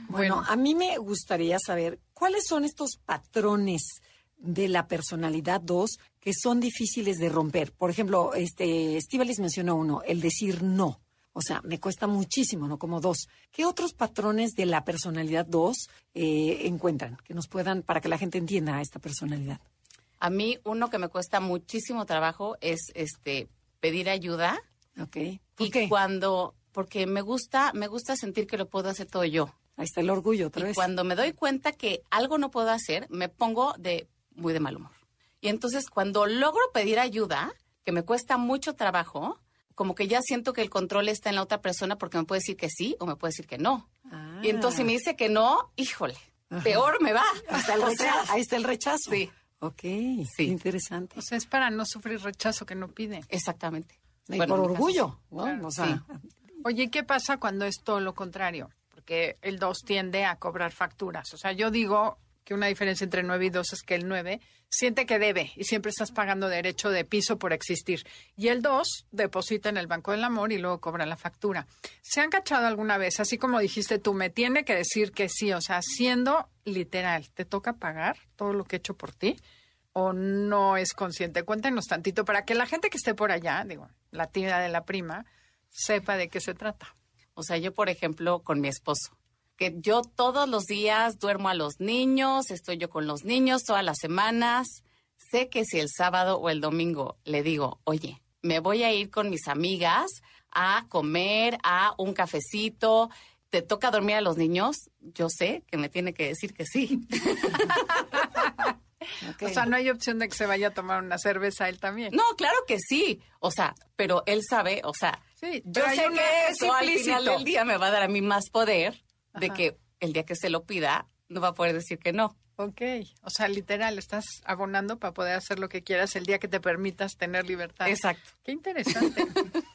[0.07, 4.01] Bueno, a mí me gustaría saber cuáles son estos patrones
[4.37, 7.71] de la personalidad 2 que son difíciles de romper.
[7.71, 10.99] Por ejemplo, este Estivalis mencionó uno, el decir no.
[11.33, 13.27] O sea, me cuesta muchísimo, no como dos.
[13.51, 15.77] ¿Qué otros patrones de la personalidad 2
[16.13, 19.61] eh, encuentran que nos puedan, para que la gente entienda a esta personalidad?
[20.19, 23.47] A mí uno que me cuesta muchísimo trabajo es este
[23.79, 24.61] pedir ayuda
[24.99, 25.17] ¿Ok?
[25.55, 25.89] ¿Por y qué?
[25.89, 29.49] cuando porque me gusta me gusta sentir que lo puedo hacer todo yo.
[29.77, 30.75] Ahí está el orgullo otra y vez.
[30.75, 34.75] cuando me doy cuenta que algo no puedo hacer, me pongo de muy de mal
[34.75, 34.91] humor.
[35.39, 37.51] Y entonces cuando logro pedir ayuda,
[37.83, 39.39] que me cuesta mucho trabajo,
[39.81, 42.37] como que ya siento que el control está en la otra persona porque me puede
[42.37, 43.89] decir que sí o me puede decir que no.
[44.11, 44.39] Ah.
[44.43, 46.13] Y entonces si me dice que no, híjole,
[46.63, 47.23] peor me va.
[47.49, 48.03] Ahí está el O rechazo.
[48.03, 49.09] sea, Ahí está el rechazo.
[49.09, 49.31] Sí.
[49.57, 50.43] Ok, Sí.
[50.45, 51.17] interesante.
[51.17, 53.21] O sea, es para no sufrir rechazo que no pide.
[53.29, 53.99] Exactamente.
[54.27, 55.35] Y Bueno, por orgullo, sí.
[55.35, 55.43] ¿no?
[55.45, 56.05] Claro, o sea,
[56.63, 58.69] Oye, ¿y ¿qué pasa cuando es todo lo contrario?
[58.89, 61.33] Porque el 2 tiende a cobrar facturas.
[61.33, 64.39] O sea, yo digo que una diferencia entre 9 y 2 es que el 9
[64.71, 68.07] siente que debe y siempre estás pagando derecho de piso por existir.
[68.37, 71.67] Y el 2 deposita en el Banco del Amor y luego cobra la factura.
[72.01, 73.19] ¿Se han cachado alguna vez?
[73.19, 75.51] Así como dijiste tú, me tiene que decir que sí.
[75.51, 79.35] O sea, siendo literal, ¿te toca pagar todo lo que he hecho por ti?
[79.91, 81.43] ¿O no es consciente?
[81.43, 84.85] Cuéntenos tantito para que la gente que esté por allá, digo, la tía de la
[84.85, 85.25] prima,
[85.69, 86.95] sepa de qué se trata.
[87.33, 89.17] O sea, yo, por ejemplo, con mi esposo,
[89.57, 93.83] que yo todos los días duermo a los niños, estoy yo con los niños todas
[93.83, 94.83] las semanas.
[95.17, 99.09] Sé que si el sábado o el domingo le digo, oye, me voy a ir
[99.09, 100.07] con mis amigas
[100.51, 103.09] a comer, a un cafecito,
[103.49, 107.01] te toca dormir a los niños, yo sé que me tiene que decir que sí.
[109.41, 112.13] O sea, no hay opción de que se vaya a tomar una cerveza él también.
[112.13, 113.19] No, claro que sí.
[113.39, 117.25] O sea, pero él sabe, o sea, Sí, yo sé que es eso al final
[117.25, 119.01] del día me va a dar a mí más poder
[119.39, 122.35] de que el día que se lo pida no va a poder decir que no.
[122.57, 122.81] Ok,
[123.23, 126.59] o sea, literal, estás abonando para poder hacer lo que quieras el día que te
[126.59, 127.87] permitas tener libertad.
[127.89, 128.29] Exacto.
[128.43, 129.25] Qué interesante.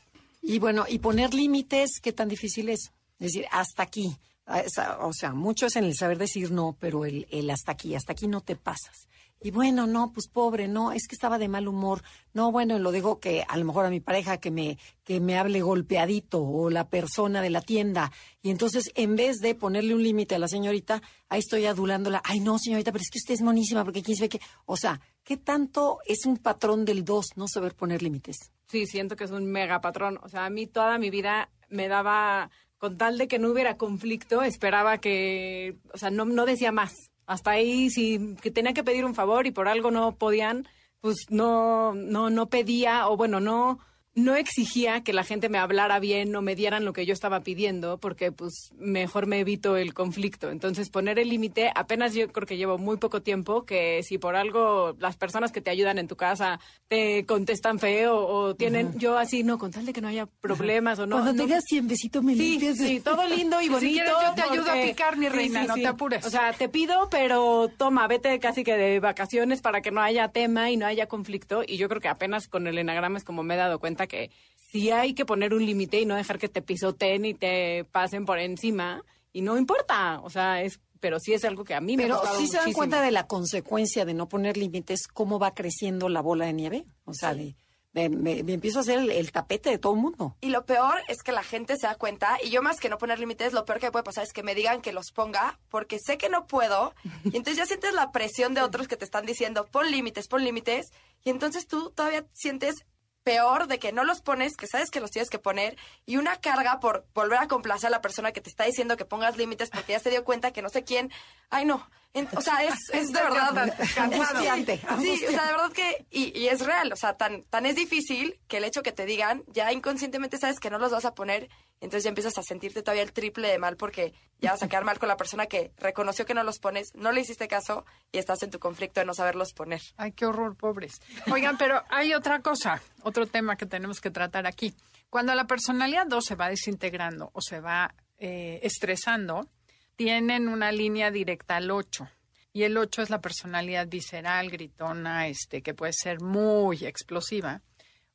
[0.49, 2.93] Y bueno, y poner límites, ¿qué tan difícil es?
[3.19, 4.17] Es decir, hasta aquí.
[4.45, 7.73] Ah, esa- O sea, mucho es en el saber decir no, pero el, el hasta
[7.73, 9.09] aquí, hasta aquí no te pasas.
[9.41, 12.03] Y bueno, no, pues pobre, no, es que estaba de mal humor.
[12.33, 15.39] No, bueno, lo digo que a lo mejor a mi pareja que me, que me
[15.39, 18.11] hable golpeadito o la persona de la tienda.
[18.43, 22.23] Y entonces, en vez de ponerle un límite a la señorita, ahí estoy adulándola.
[22.25, 24.41] Ay, no, señorita, pero es que usted es monísima porque quién sabe qué.
[24.65, 28.37] O sea, ¿qué tanto es un patrón del dos no saber poner límites?
[28.69, 30.19] Sí, siento que es un mega patrón.
[30.23, 33.77] O sea, a mí toda mi vida me daba, con tal de que no hubiera
[33.77, 36.95] conflicto, esperaba que, o sea, no, no decía más.
[37.27, 40.67] Hasta ahí, si que tenía que pedir un favor y por algo no podían,
[41.01, 43.81] pues no, no, no pedía, o bueno, no,
[44.17, 47.41] no exigía que la gente me hablara bien o me dieran lo que yo estaba
[47.41, 50.51] pidiendo, porque pues mejor me evito el conflicto.
[50.51, 54.35] Entonces poner el límite, apenas yo creo que llevo muy poco tiempo, que si por
[54.35, 59.19] algo las personas que te ayudan en tu casa te contestan feo o tienen, yo
[59.19, 61.17] así, no, con tal de que no haya problemas o no.
[61.17, 62.79] Cuando no- tengas 100 besitos me Sí, limpias.
[62.79, 63.93] sí, todo lindo y Si bonito.
[63.93, 66.25] quieres, yo te ayudo a picar, mi reina, no te apures.
[66.25, 70.29] O sea, te pido, pero toma, vete casi que de vacaciones para que no haya
[70.29, 71.63] tema y no haya conflicto.
[71.67, 74.31] Y yo creo que apenas con el enagrama es como me he dado cuenta que
[74.73, 78.25] sí hay que poner un límite y no dejar que te pisoteen y te pasen
[78.25, 79.03] por encima.
[79.33, 82.07] Y no importa, o sea, es, pero sí es algo que a mí me ha
[82.07, 86.09] Pero sí se dan cuenta de la consecuencia de no poner límites, cómo va creciendo
[86.09, 86.87] la bola de nieve.
[87.05, 87.55] O sea, de-
[87.95, 88.09] me,
[88.43, 90.37] me empiezo a hacer el, el tapete de todo el mundo.
[90.43, 92.99] Y lo peor es que la gente se da cuenta, y yo más que no
[92.99, 95.99] poner límites, lo peor que puede pasar es que me digan que los ponga, porque
[95.99, 96.93] sé que no puedo,
[97.25, 100.45] y entonces ya sientes la presión de otros que te están diciendo, pon límites, pon
[100.45, 100.91] límites,
[101.25, 102.85] y entonces tú todavía sientes
[103.27, 106.37] peor de que no los pones, que sabes que los tienes que poner, y una
[106.37, 109.69] carga por volver a complacer a la persona que te está diciendo que pongas límites
[109.69, 111.11] porque ya se dio cuenta que no sé quién,
[111.51, 111.91] ay no,
[112.37, 116.49] o sea, es, es de verdad Angustiante, Sí, o sea, de verdad que, y, y
[116.49, 119.73] es real, o sea, tan, tan es difícil que el hecho que te digan, ya
[119.73, 121.49] inconscientemente sabes que no los vas a poner,
[121.81, 124.85] entonces ya empiezas a sentirte todavía el triple de mal porque ya vas a quedar
[124.85, 128.19] mal con la persona que reconoció que no los pones, no le hiciste caso y
[128.19, 129.81] estás en tu conflicto de no saberlos poner.
[129.97, 131.01] Ay, qué horror, pobres.
[131.31, 134.75] Oigan, pero hay otra cosa, otro tema que tenemos que tratar aquí.
[135.11, 139.49] Cuando la personalidad 2 se va desintegrando o se va eh, estresando,
[139.97, 142.09] tienen una línea directa al 8.
[142.53, 147.61] Y el 8 es la personalidad visceral, gritona, este, que puede ser muy explosiva.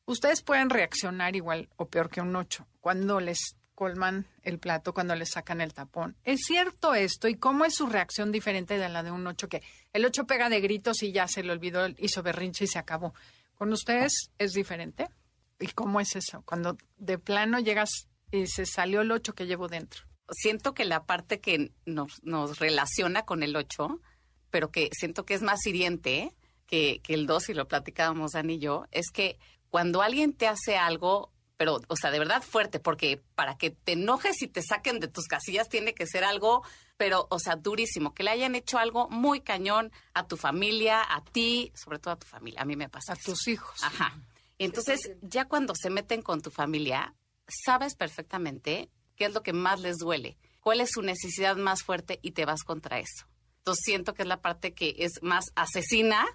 [0.06, 5.16] Ustedes pueden reaccionar igual o peor que un 8 cuando les colman el plato, cuando
[5.16, 6.16] les sacan el tapón.
[6.24, 7.28] ¿Es cierto esto?
[7.28, 9.48] ¿Y cómo es su reacción diferente de la de un 8?
[9.48, 9.64] Que
[9.94, 13.14] el 8 pega de gritos y ya se le olvidó, hizo berrinche y se acabó.
[13.56, 15.08] ¿Con ustedes es diferente?
[15.60, 16.42] ¿Y cómo es eso?
[16.46, 20.11] Cuando de plano llegas y se salió el 8 que llevo dentro.
[20.32, 24.00] Siento que la parte que nos, nos relaciona con el 8,
[24.50, 26.34] pero que siento que es más hiriente
[26.68, 29.38] que, que el 2, y lo platicábamos Dani y yo, es que
[29.70, 33.94] cuando alguien te hace algo, pero, o sea, de verdad fuerte, porque para que te
[33.94, 36.64] enojes y te saquen de tus casillas tiene que ser algo,
[36.98, 41.24] pero, o sea, durísimo, que le hayan hecho algo muy cañón a tu familia, a
[41.24, 42.62] ti, sobre todo a tu familia.
[42.62, 43.14] A mí me pasa.
[43.14, 43.32] A eso.
[43.32, 43.82] tus hijos.
[43.84, 44.20] Ajá.
[44.60, 47.16] Entonces, ya cuando se meten con tu familia,
[47.48, 48.90] sabes perfectamente
[49.22, 52.44] qué es lo que más les duele, cuál es su necesidad más fuerte y te
[52.46, 53.28] vas contra eso.
[53.60, 56.26] Entonces, siento que es la parte que es más asesina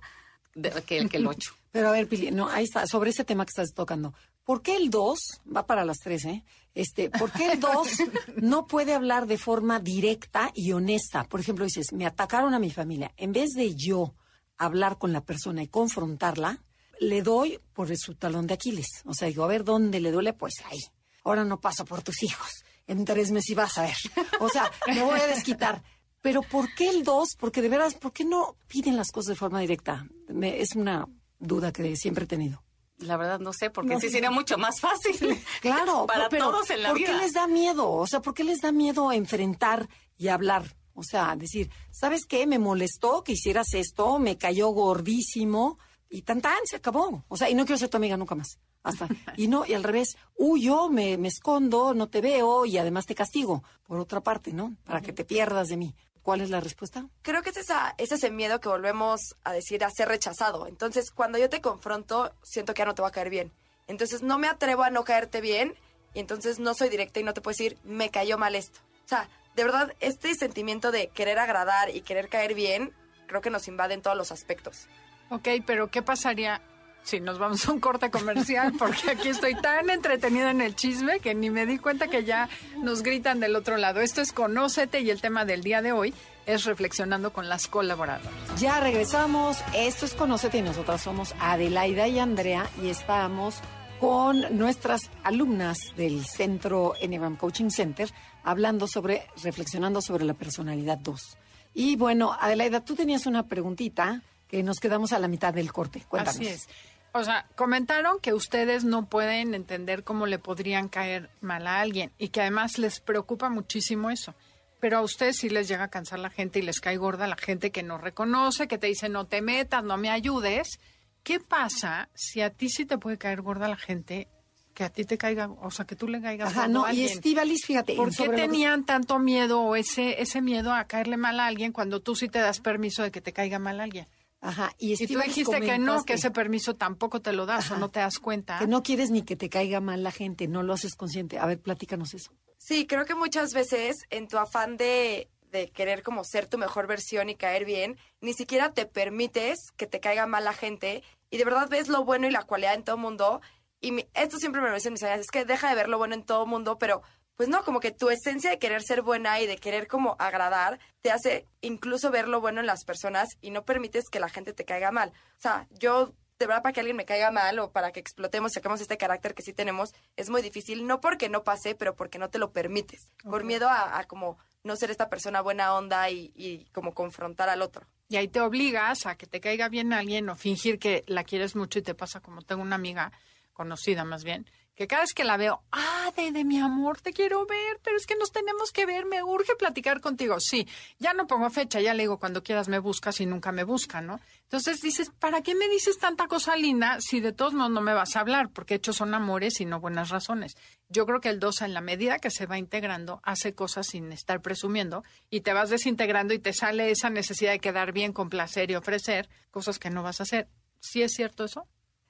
[0.54, 1.52] de- que, el- que el 8.
[1.72, 4.14] Pero a ver, Pili, no, ahí está, sobre ese tema que estás tocando.
[4.44, 5.18] ¿Por qué el 2,
[5.54, 6.44] va para las 3, ¿eh?
[6.74, 7.88] Este, ¿por qué el 2
[8.36, 11.24] no puede hablar de forma directa y honesta?
[11.24, 13.12] Por ejemplo, dices, me atacaron a mi familia.
[13.16, 14.14] En vez de yo
[14.58, 16.62] hablar con la persona y confrontarla,
[17.00, 19.02] le doy por su talón de Aquiles.
[19.04, 20.32] O sea, digo, a ver, ¿dónde le duele?
[20.32, 20.78] Pues ahí.
[21.24, 22.48] Ahora no paso por tus hijos.
[22.86, 23.96] En tres meses vas a ver.
[24.40, 25.82] O sea, me voy a desquitar.
[26.20, 27.36] Pero ¿por qué el 2?
[27.38, 30.06] Porque de veras, ¿por qué no piden las cosas de forma directa?
[30.28, 31.06] Me- es una
[31.38, 32.62] duda que siempre he tenido.
[32.98, 35.38] La verdad no sé, porque No sí sería mucho más fácil.
[35.60, 37.08] Claro, para pero todos en la ¿por vida.
[37.12, 37.90] qué les da miedo?
[37.92, 40.76] O sea, ¿por qué les da miedo enfrentar y hablar?
[40.94, 42.46] O sea, decir, ¿sabes qué?
[42.46, 47.24] Me molestó que hicieras esto, me cayó gordísimo y tan tan, se acabó.
[47.28, 48.58] O sea, y no quiero ser tu amiga nunca más.
[48.82, 49.08] Hasta.
[49.36, 53.14] Y no, y al revés, huyo, me, me escondo, no te veo y además te
[53.14, 53.62] castigo.
[53.86, 54.76] Por otra parte, ¿no?
[54.84, 55.94] Para que te pierdas de mí.
[56.22, 57.06] ¿Cuál es la respuesta?
[57.22, 60.66] Creo que es, esa, es ese miedo que volvemos a decir a ser rechazado.
[60.66, 63.52] Entonces, cuando yo te confronto, siento que ya no te va a caer bien.
[63.86, 65.74] Entonces, no me atrevo a no caerte bien
[66.14, 68.80] y entonces no soy directa y no te puedo decir, me cayó mal esto.
[69.04, 72.92] O sea, de verdad, este sentimiento de querer agradar y querer caer bien,
[73.26, 74.88] creo que nos invade en todos los aspectos.
[75.28, 76.60] Ok, pero ¿qué pasaría
[77.02, 78.72] si nos vamos a un corte comercial?
[78.78, 82.48] Porque aquí estoy tan entretenida en el chisme que ni me di cuenta que ya
[82.82, 84.00] nos gritan del otro lado.
[84.00, 86.14] Esto es Conócete y el tema del día de hoy
[86.46, 88.32] es reflexionando con las colaboradoras.
[88.60, 89.58] Ya regresamos.
[89.74, 93.60] Esto es Conócete y nosotras somos Adelaida y Andrea y estamos
[93.98, 98.10] con nuestras alumnas del centro Enneagram Coaching Center
[98.44, 101.38] hablando sobre, reflexionando sobre la personalidad 2.
[101.74, 106.04] Y bueno, Adelaida, tú tenías una preguntita que nos quedamos a la mitad del corte.
[106.08, 106.36] Cuéntanos.
[106.40, 106.68] Así es.
[107.12, 112.12] O sea, comentaron que ustedes no pueden entender cómo le podrían caer mal a alguien
[112.18, 114.34] y que además les preocupa muchísimo eso.
[114.80, 117.36] Pero a ustedes sí les llega a cansar la gente y les cae gorda la
[117.36, 120.78] gente que no reconoce, que te dice no te metas, no me ayudes.
[121.22, 124.28] ¿Qué pasa si a ti sí te puede caer gorda la gente
[124.74, 127.00] que a ti te caiga, o sea, que tú le caigas Ajá, no, a y
[127.00, 127.08] alguien?
[127.16, 127.96] Estivalis, fíjate.
[127.96, 131.72] ¿Por qué que- tenían tanto miedo o ese, ese miedo a caerle mal a alguien
[131.72, 134.06] cuando tú sí te das permiso de que te caiga mal a alguien?
[134.46, 137.76] Ajá, y, Y tú dijiste que no, que ese permiso tampoco te lo das o
[137.76, 138.58] no te das cuenta.
[138.58, 141.38] que no quieres ni que te caiga mal la gente, no lo haces consciente.
[141.38, 142.30] A ver, platícanos eso.
[142.58, 146.86] Sí, creo que muchas veces en tu afán de, de querer como ser tu mejor
[146.86, 151.38] versión y caer bien, ni siquiera te permites que te caiga mal la gente y
[151.38, 153.40] de verdad ves lo bueno y la cualidad en todo el mundo.
[153.80, 155.98] Y mi- esto siempre me lo dicen mis amigas, es que deja de ver lo
[155.98, 157.02] bueno en todo el mundo, pero
[157.36, 160.78] pues no, como que tu esencia de querer ser buena y de querer como agradar
[161.02, 164.52] te hace incluso ver lo bueno en las personas y no permites que la gente
[164.52, 165.12] te caiga mal.
[165.36, 168.52] O sea, yo de verdad para que alguien me caiga mal o para que explotemos,
[168.52, 172.18] saquemos este carácter que sí tenemos, es muy difícil, no porque no pase, pero porque
[172.18, 176.10] no te lo permites, por miedo a, a como no ser esta persona buena onda
[176.10, 177.86] y, y como confrontar al otro.
[178.08, 181.56] Y ahí te obligas a que te caiga bien alguien o fingir que la quieres
[181.56, 183.12] mucho y te pasa como tengo una amiga
[183.52, 187.14] conocida más bien, que cada vez que la veo, ah, de, de mi amor, te
[187.14, 190.36] quiero ver, pero es que nos tenemos que ver, me urge platicar contigo.
[190.38, 190.68] Sí,
[190.98, 194.02] ya no pongo fecha, ya le digo cuando quieras me buscas y nunca me busca,
[194.02, 194.20] ¿no?
[194.42, 197.94] Entonces dices, ¿para qué me dices tanta cosa linda si de todos modos no me
[197.94, 198.50] vas a hablar?
[198.50, 200.56] Porque hechos son amores y no buenas razones.
[200.90, 204.12] Yo creo que el 2, en la medida que se va integrando, hace cosas sin
[204.12, 208.70] estar presumiendo y te vas desintegrando y te sale esa necesidad de quedar bien, complacer
[208.70, 210.48] y ofrecer cosas que no vas a hacer.
[210.80, 211.66] ¿Sí es cierto eso?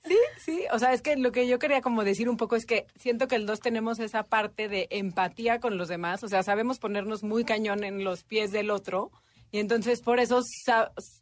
[0.07, 2.65] Sí, sí, o sea, es que lo que yo quería como decir un poco es
[2.65, 6.43] que siento que el dos tenemos esa parte de empatía con los demás, o sea,
[6.43, 9.11] sabemos ponernos muy cañón en los pies del otro
[9.51, 10.43] y entonces por eso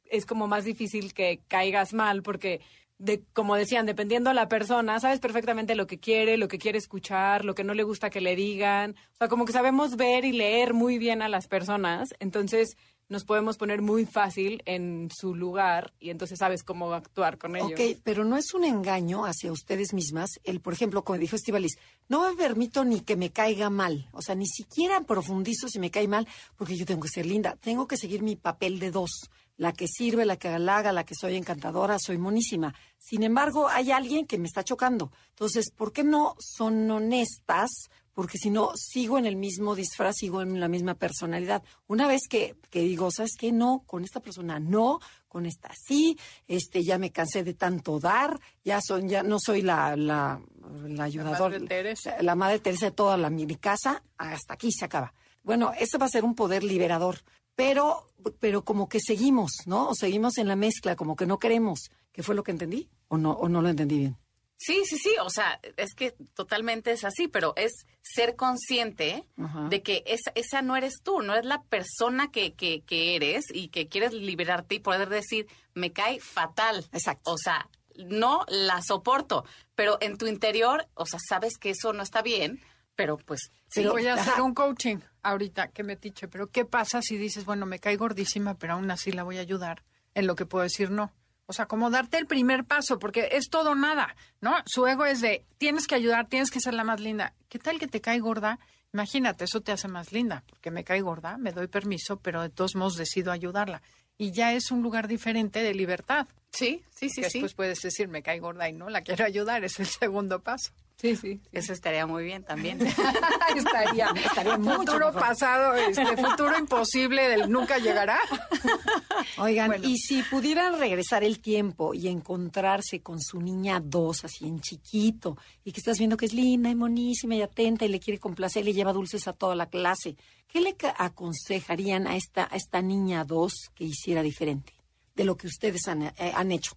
[0.05, 2.61] es como más difícil que caigas mal porque
[2.99, 6.78] de como decían, dependiendo de la persona, sabes perfectamente lo que quiere, lo que quiere
[6.78, 10.24] escuchar, lo que no le gusta que le digan, o sea, como que sabemos ver
[10.24, 12.76] y leer muy bien a las personas, entonces
[13.09, 17.73] nos podemos poner muy fácil en su lugar y entonces sabes cómo actuar con ellos.
[17.73, 20.31] Ok, pero no es un engaño hacia ustedes mismas.
[20.43, 21.77] El, por ejemplo, como dijo Estivalis,
[22.09, 24.09] no me permito ni que me caiga mal.
[24.13, 26.27] O sea, ni siquiera profundizo si me cae mal,
[26.57, 27.57] porque yo tengo que ser linda.
[27.61, 29.31] Tengo que seguir mi papel de dos.
[29.57, 32.75] La que sirve, la que halaga, la que soy encantadora, soy monísima.
[32.99, 35.13] Sin embargo, hay alguien que me está chocando.
[35.29, 37.71] Entonces, ¿por qué no son honestas?
[38.15, 41.62] Porque si no, sigo en el mismo disfraz, sigo en la misma personalidad.
[41.89, 43.53] Una vez que, que digo, ¿sabes qué?
[43.53, 48.41] No, con esta persona no, con esta sí, este, ya me cansé de tanto dar,
[48.65, 50.41] ya son, ya no soy la, la,
[50.87, 51.59] la ayudadora.
[51.59, 52.17] Madre Teresa.
[52.19, 55.12] La, la madre Teresa de toda la, mi casa, hasta aquí se acaba.
[55.43, 57.19] Bueno, eso va a ser un poder liberador,
[57.57, 58.07] pero,
[58.39, 59.89] pero como que seguimos, ¿no?
[59.89, 61.91] O seguimos en la mezcla, como que no queremos.
[62.12, 62.89] ¿Qué fue lo que entendí?
[63.09, 64.17] ¿O no, o no lo entendí bien?
[64.65, 69.69] Sí, sí, sí, o sea, es que totalmente es así, pero es ser consciente Ajá.
[69.69, 73.45] de que esa, esa no eres tú, no es la persona que, que, que eres
[73.53, 76.87] y que quieres liberarte y poder decir, me cae fatal.
[76.93, 77.33] Exacto.
[77.33, 77.69] O sea,
[78.07, 79.45] no la soporto,
[79.75, 82.59] pero en tu interior, o sea, sabes que eso no está bien,
[82.97, 86.65] pero pues Sí, Pero, voy a hacer un coaching ahorita que me tiche, pero ¿qué
[86.65, 89.83] pasa si dices, bueno, me cae gordísima, pero aún así la voy a ayudar
[90.15, 91.12] en lo que puedo decir no?
[91.47, 94.55] O sea, como darte el primer paso, porque es todo nada, ¿no?
[94.66, 97.34] Su ego es de, tienes que ayudar, tienes que ser la más linda.
[97.49, 98.59] ¿Qué tal que te cae gorda?
[98.92, 102.49] Imagínate, eso te hace más linda, porque me cae gorda, me doy permiso, pero de
[102.49, 103.82] todos modos decido ayudarla.
[104.16, 106.28] Y ya es un lugar diferente de libertad.
[106.55, 107.39] Sí, sí, sí, que sí.
[107.39, 110.71] después puedes decir, me cae gorda y no, la quiero ayudar, es el segundo paso.
[110.97, 111.41] Sí, sí.
[111.51, 112.79] Eso estaría muy bien también.
[113.57, 115.21] estaría, Estaría mucho futuro mejor.
[115.21, 118.19] pasado, este futuro imposible del nunca llegará.
[119.39, 119.89] Oigan, Bueno.
[119.89, 125.37] y si pudieran regresar el tiempo y encontrarse con su niña dos, así en chiquito,
[125.65, 128.63] y que estás viendo que es linda y monísima y atenta y le quiere complacer
[128.63, 130.17] y le lleva dulces a toda la clase,
[130.49, 134.73] ¿qué le aconsejarían a esta, a esta niña dos que hiciera diferente
[135.15, 136.77] de lo que ustedes han, eh, han hecho?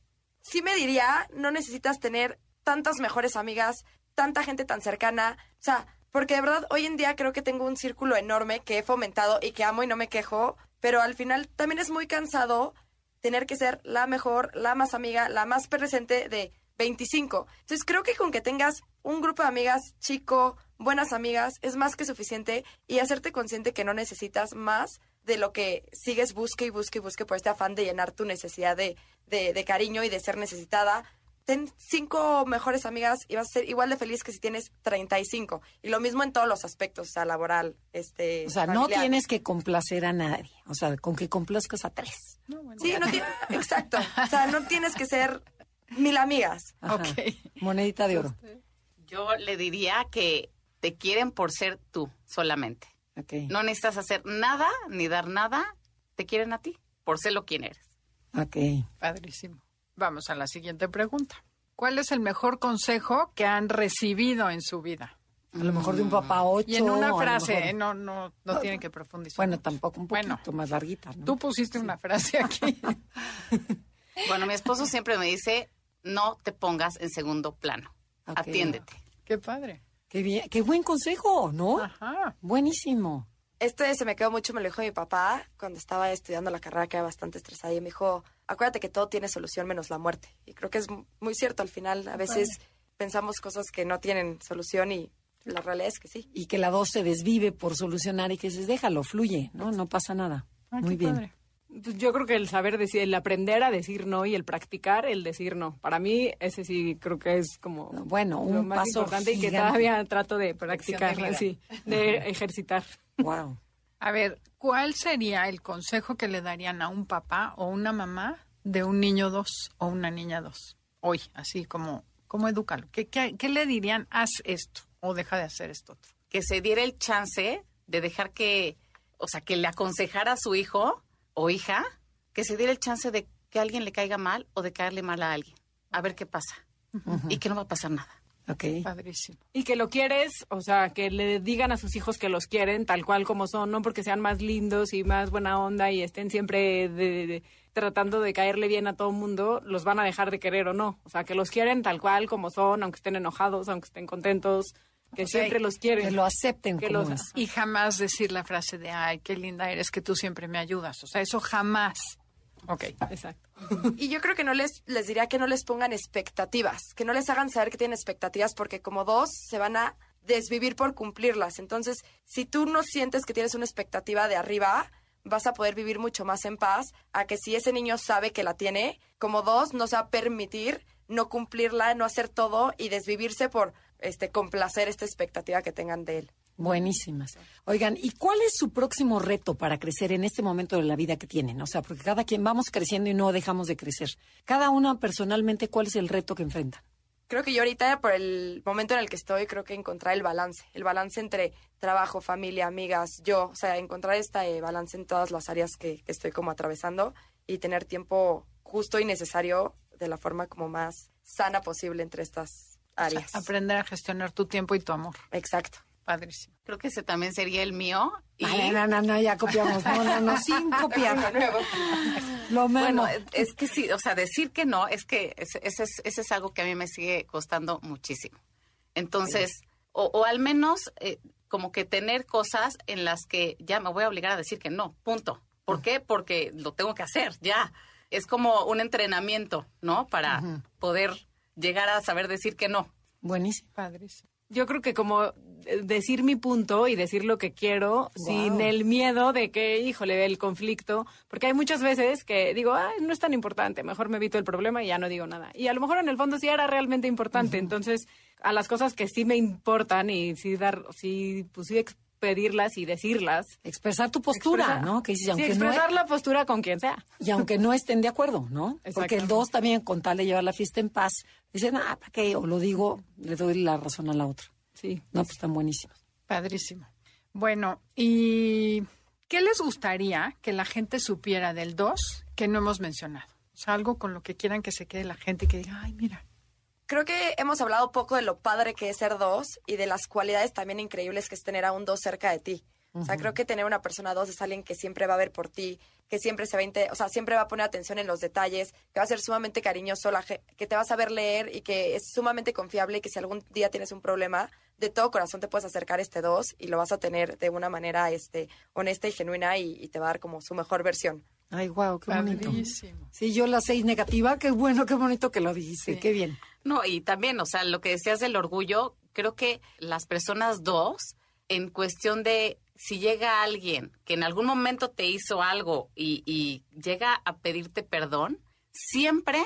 [0.50, 3.84] sí me diría, no necesitas tener tantas mejores amigas,
[4.16, 7.66] tanta gente tan cercana, o sea, porque de verdad hoy en día creo que tengo
[7.66, 11.16] un círculo enorme que he fomentado y que amo y no me quejo, pero al
[11.16, 12.74] final también es muy cansado
[13.20, 17.48] tener que ser la mejor, la más amiga, la más presente de 25.
[17.62, 21.96] Entonces creo que con que tengas un grupo de amigas chico, buenas amigas, es más
[21.96, 26.70] que suficiente y hacerte consciente que no necesitas más de lo que sigues busque y
[26.72, 28.96] busque y busque por este afán de llenar tu necesidad de,
[29.28, 31.04] de, de cariño y de ser necesitada.
[31.46, 35.62] ten cinco mejores amigas y vas a ser igual de feliz que si tienes 35.
[35.82, 38.46] Y lo mismo en todos los aspectos, o sea, laboral, este...
[38.48, 40.52] O sea, no tienes que complacer a nadie.
[40.66, 42.40] O sea, con que complazcas a tres.
[42.82, 43.98] Sí, no tiene- exacto.
[44.24, 45.42] O sea, no tienes que ser
[45.98, 46.76] mil amigas.
[46.82, 46.96] Ajá.
[46.96, 47.08] Ok.
[47.62, 48.36] Monedita de oro.
[49.06, 50.50] Yo le diría que
[50.82, 52.88] te quieren por ser tú solamente.
[53.50, 55.76] No necesitas hacer nada ni dar nada.
[56.16, 57.98] Te quieren a ti por ser lo quien eres.
[58.38, 58.58] Ok.
[59.00, 59.62] Padrísimo.
[59.96, 61.44] Vamos a la siguiente pregunta.
[61.76, 65.18] ¿Cuál es el mejor consejo que han recibido en su vida?
[65.54, 66.68] A lo mejor de un papá ocho.
[66.70, 67.74] Y en una frase, mejor- ¿eh?
[67.74, 69.38] no, no, no tienen que profundizar.
[69.38, 70.58] Bueno, tampoco un poquito Bueno.
[70.58, 71.26] más larguita, ¿no?
[71.26, 72.80] Tú pusiste una frase aquí.
[74.28, 75.70] Bueno, mi esposo siempre me dice,
[76.04, 77.94] no te pongas en segundo plano.
[78.26, 78.94] Atiéndete.
[79.24, 79.84] Qué padre.
[80.10, 81.80] Qué bien, qué buen consejo, ¿no?
[81.82, 82.36] Ajá.
[82.42, 83.28] Buenísimo.
[83.60, 86.88] Este se me quedó mucho, me lo dijo mi papá cuando estaba estudiando la carrera,
[86.88, 90.30] que era bastante estresada, y me dijo, acuérdate que todo tiene solución menos la muerte.
[90.46, 92.08] Y creo que es mu- muy cierto al final.
[92.08, 92.48] A veces
[92.98, 95.12] pensamos cosas que no tienen solución y
[95.44, 96.30] la realidad es que sí.
[96.34, 99.72] Y que la dos se desvive por solucionar y que dices, déjalo, fluye, ¿no?
[99.72, 100.46] No pasa nada.
[100.70, 101.16] Ay, Muy bien.
[101.16, 101.34] padre.
[101.70, 105.06] Pues yo creo que el saber decir, el aprender a decir no y el practicar
[105.06, 105.78] el decir no.
[105.80, 109.40] Para mí ese sí creo que es como Bueno, lo un más paso importante y
[109.40, 111.34] que todavía trato de practicar, vida.
[111.34, 112.84] sí, de ejercitar.
[113.18, 113.58] Wow.
[114.00, 118.46] A ver, ¿cuál sería el consejo que le darían a un papá o una mamá
[118.64, 120.78] de un niño dos o una niña dos?
[121.02, 122.88] Hoy, así como, ¿cómo edúcalo?
[122.92, 124.08] ¿Qué, qué, qué le dirían?
[124.10, 126.12] Haz esto o deja de hacer esto otro.
[126.30, 128.78] Que se diera el chance de dejar que,
[129.18, 131.04] o sea, que le aconsejara a su hijo
[131.40, 131.86] o hija,
[132.34, 135.22] que se diera el chance de que alguien le caiga mal o de caerle mal
[135.22, 135.56] a alguien.
[135.92, 136.56] A ver qué pasa.
[137.30, 138.10] Y que no va a pasar nada.
[138.50, 138.64] Ok.
[138.84, 139.38] Padrísimo.
[139.54, 142.86] Y que lo quieres, o sea, que le digan a sus hijos que los quieren
[142.88, 146.32] tal cual como son, no porque sean más lindos y más buena onda y estén
[146.32, 150.32] siempre de- de- tratando de caerle bien a todo el mundo, los van a dejar
[150.32, 151.00] de querer o no.
[151.04, 154.74] O sea, que los quieren tal cual como son, aunque estén enojados, aunque estén contentos,
[155.18, 156.06] que siempre los quieren.
[156.06, 157.22] Que lo acepten Que como los- es.
[157.36, 161.04] Y jamás decir la frase de, ay, qué linda eres, que tú siempre me ayudas.
[161.04, 162.00] O sea, eso jamás.
[162.68, 162.84] Ok.
[163.10, 163.50] Exacto.
[163.98, 167.14] Y yo creo que no les, les diría que no les pongan expectativas, que no
[167.14, 171.60] les hagan saber que tienen expectativas, porque como dos se van a desvivir por cumplirlas.
[171.60, 174.92] Entonces, si tú no sientes que tienes una expectativa de arriba,
[175.24, 178.44] vas a poder vivir mucho más en paz a que si ese niño sabe que
[178.44, 182.90] la tiene, como dos, no se va a permitir no cumplirla, no hacer todo y
[182.90, 186.32] desvivirse por este complacer esta expectativa que tengan de él.
[186.58, 187.38] Buenísimas.
[187.66, 191.16] Oigan, ¿y cuál es su próximo reto para crecer en este momento de la vida
[191.16, 191.62] que tienen?
[191.62, 194.10] O sea, porque cada quien vamos creciendo y no dejamos de crecer.
[194.44, 196.82] Cada una personalmente, ¿cuál es el reto que enfrentan?
[197.28, 200.24] Creo que yo ahorita, por el momento en el que estoy, creo que encontrar el
[200.24, 200.64] balance.
[200.74, 203.50] El balance entre trabajo, familia, amigas, yo.
[203.50, 207.14] O sea, encontrar este balance en todas las áreas que, que estoy como atravesando
[207.46, 212.80] y tener tiempo justo y necesario de la forma como más sana posible entre estas
[212.96, 213.36] áreas.
[213.36, 215.16] Aprender a gestionar tu tiempo y tu amor.
[215.32, 215.80] Exacto.
[216.04, 216.56] Padrísimo.
[216.64, 218.14] Creo que ese también sería el mío.
[218.38, 219.84] Y, Ay, no, no, no, ya copiamos.
[219.84, 221.18] No, no, no, sin copiar.
[222.50, 222.80] Lo mismo.
[222.80, 226.32] Bueno, es que sí, o sea, decir que no, es que ese, es, ese es
[226.32, 228.40] algo que a mí me sigue costando muchísimo.
[228.96, 229.52] Entonces,
[229.92, 231.20] o, o al menos eh,
[231.50, 234.70] como que tener cosas en las que ya me voy a obligar a decir que
[234.70, 235.42] no, punto.
[235.66, 236.00] ¿Por qué?
[236.00, 237.74] Porque lo tengo que hacer, ya.
[238.10, 240.08] Es como un entrenamiento, ¿no?
[240.08, 241.12] Para poder
[241.56, 242.88] llegar a saber decir que no.
[243.22, 243.70] Buenísimo.
[243.74, 244.30] Padrísimo.
[244.50, 248.86] Yo creo que como eh, decir mi punto y decir lo que quiero sin el
[248.86, 253.20] miedo de que, híjole, el conflicto, porque hay muchas veces que digo, Ay, no es
[253.20, 255.52] tan importante, mejor me evito el problema y ya no digo nada.
[255.54, 258.08] Y a lo mejor en el fondo sí era realmente importante, entonces
[258.42, 261.78] a las cosas que sí me importan y sí dar, sí, pues sí
[262.20, 263.60] pedirlas y decirlas.
[263.64, 265.04] Expresar tu postura, Expresar- ¿no?
[265.04, 267.06] Que dices, sí, aunque no, expresar la postura con quien sea.
[267.20, 268.80] y aunque no estén de acuerdo, ¿no?
[268.94, 271.14] Porque el dos también, con tal de llevar la fiesta en paz,
[271.54, 272.36] dicen, ah, ¿para qué?
[272.36, 274.48] O lo digo, le doy la razón a la otra.
[274.74, 275.02] Sí.
[275.12, 275.98] No, pues están buenísimos.
[276.26, 276.88] Padrísimo.
[277.34, 278.84] Bueno, ¿y
[279.28, 283.28] qué les gustaría que la gente supiera del 2 que no hemos mencionado?
[283.54, 285.82] O sea, algo con lo que quieran que se quede la gente y que diga,
[285.84, 286.24] ay, mira.
[286.88, 290.08] Creo que hemos hablado poco de lo padre que es ser dos y de las
[290.08, 292.64] cualidades también increíbles que es tener a un dos cerca de ti.
[292.94, 295.32] O sea, creo que tener una persona dos es alguien que siempre va a ver
[295.32, 295.80] por ti,
[296.10, 298.72] que siempre se va a, o sea, siempre va a poner atención en los detalles,
[298.92, 301.96] que va a ser sumamente cariñoso, la que te va a saber leer y que
[301.96, 305.48] es sumamente confiable y que si algún día tienes un problema, de todo corazón te
[305.48, 309.08] puedes acercar a este dos y lo vas a tener de una manera este, honesta
[309.08, 311.24] y genuina y, y te va a dar como su mejor versión.
[311.50, 312.50] Ay, wow, qué bonito.
[312.50, 313.08] Padrísimo.
[313.12, 316.00] Sí, yo la seis negativa, qué bueno, qué bonito que lo dijiste, Sí.
[316.00, 316.38] qué bien.
[316.68, 321.16] No, y también, o sea, lo que decías del orgullo, creo que las personas dos,
[321.48, 326.66] en cuestión de si llega alguien que en algún momento te hizo algo y, y
[326.78, 328.42] llega a pedirte perdón,
[328.72, 329.42] siempre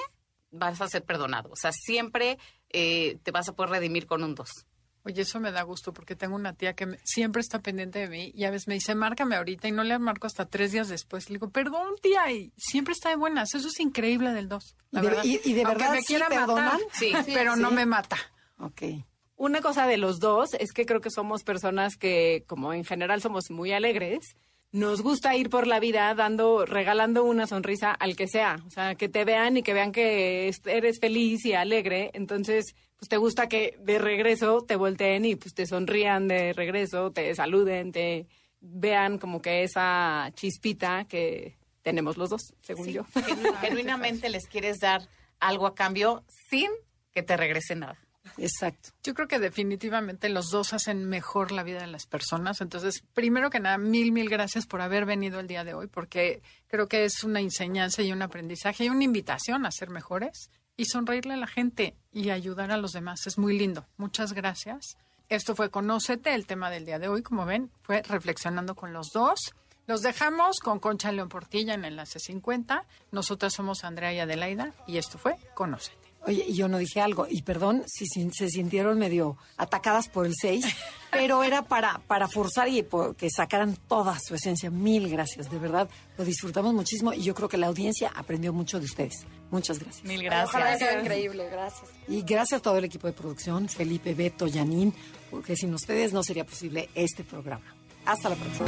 [0.49, 1.51] vas a ser perdonado.
[1.51, 4.49] O sea, siempre eh, te vas a poder redimir con un 2.
[5.03, 8.07] Oye, eso me da gusto porque tengo una tía que me- siempre está pendiente de
[8.07, 10.89] mí y a veces me dice, márcame ahorita y no le marco hasta tres días
[10.89, 11.29] después.
[11.29, 13.55] Le digo, perdón, tía, y siempre está de buenas.
[13.55, 14.75] Eso es increíble del dos.
[14.91, 15.23] ¿Y la de- verdad.
[15.23, 16.65] y- y de Aunque verdad me sí quiera perdonan?
[16.65, 17.11] matar, Sí.
[17.33, 17.75] pero no Sí.
[17.75, 18.17] me mata.
[18.59, 18.81] Ok.
[19.37, 23.21] Una cosa de los dos es que creo que somos personas que, como en general
[23.23, 24.35] somos muy alegres,
[24.71, 28.57] nos gusta ir por la vida dando, regalando una sonrisa al que sea.
[28.67, 32.09] O sea, que te vean y que vean que es- eres feliz y alegre.
[32.13, 37.11] Entonces, pues te gusta que de regreso te volteen y pues te sonrían de regreso,
[37.11, 38.27] te saluden, te
[38.61, 43.03] vean como que esa chispita que tenemos los dos, según yo.
[43.15, 45.01] Genu- Genuinamente les quieres dar
[45.39, 46.69] algo a cambio sin
[47.11, 47.97] que te regrese nada.
[48.37, 48.89] Exacto.
[49.03, 52.61] Yo creo que definitivamente los dos hacen mejor la vida de las personas.
[52.61, 56.41] Entonces, primero que nada, mil, mil gracias por haber venido el día de hoy, porque
[56.67, 60.85] creo que es una enseñanza y un aprendizaje y una invitación a ser mejores y
[60.85, 63.27] sonreírle a la gente y ayudar a los demás.
[63.27, 63.85] Es muy lindo.
[63.97, 64.97] Muchas gracias.
[65.29, 69.11] Esto fue Conócete, el tema del día de hoy, como ven, fue reflexionando con los
[69.13, 69.53] dos.
[69.87, 72.85] Los dejamos con Concha León Portilla en Enlace 50.
[73.11, 76.00] Nosotras somos Andrea y Adelaida y esto fue Conócete.
[76.27, 80.33] Oye, y yo no dije algo, y perdón si, se sintieron medio atacadas por el
[80.39, 80.63] 6,
[81.11, 84.69] pero era para, para forzar y por- que sacaran toda su esencia.
[84.69, 88.79] Mil gracias, de verdad, lo disfrutamos muchísimo y yo creo que la audiencia aprendió mucho
[88.79, 89.25] de ustedes.
[89.49, 90.05] Muchas gracias.
[90.05, 90.79] Mil Ojalá gracias.
[90.91, 91.89] sea increíble, gracias.
[92.07, 94.93] Y gracias a todo el equipo de producción, Felipe, Beto, Yanin,
[95.31, 97.65] porque sin ustedes no sería posible este programa.
[98.05, 98.67] Hasta la próxima.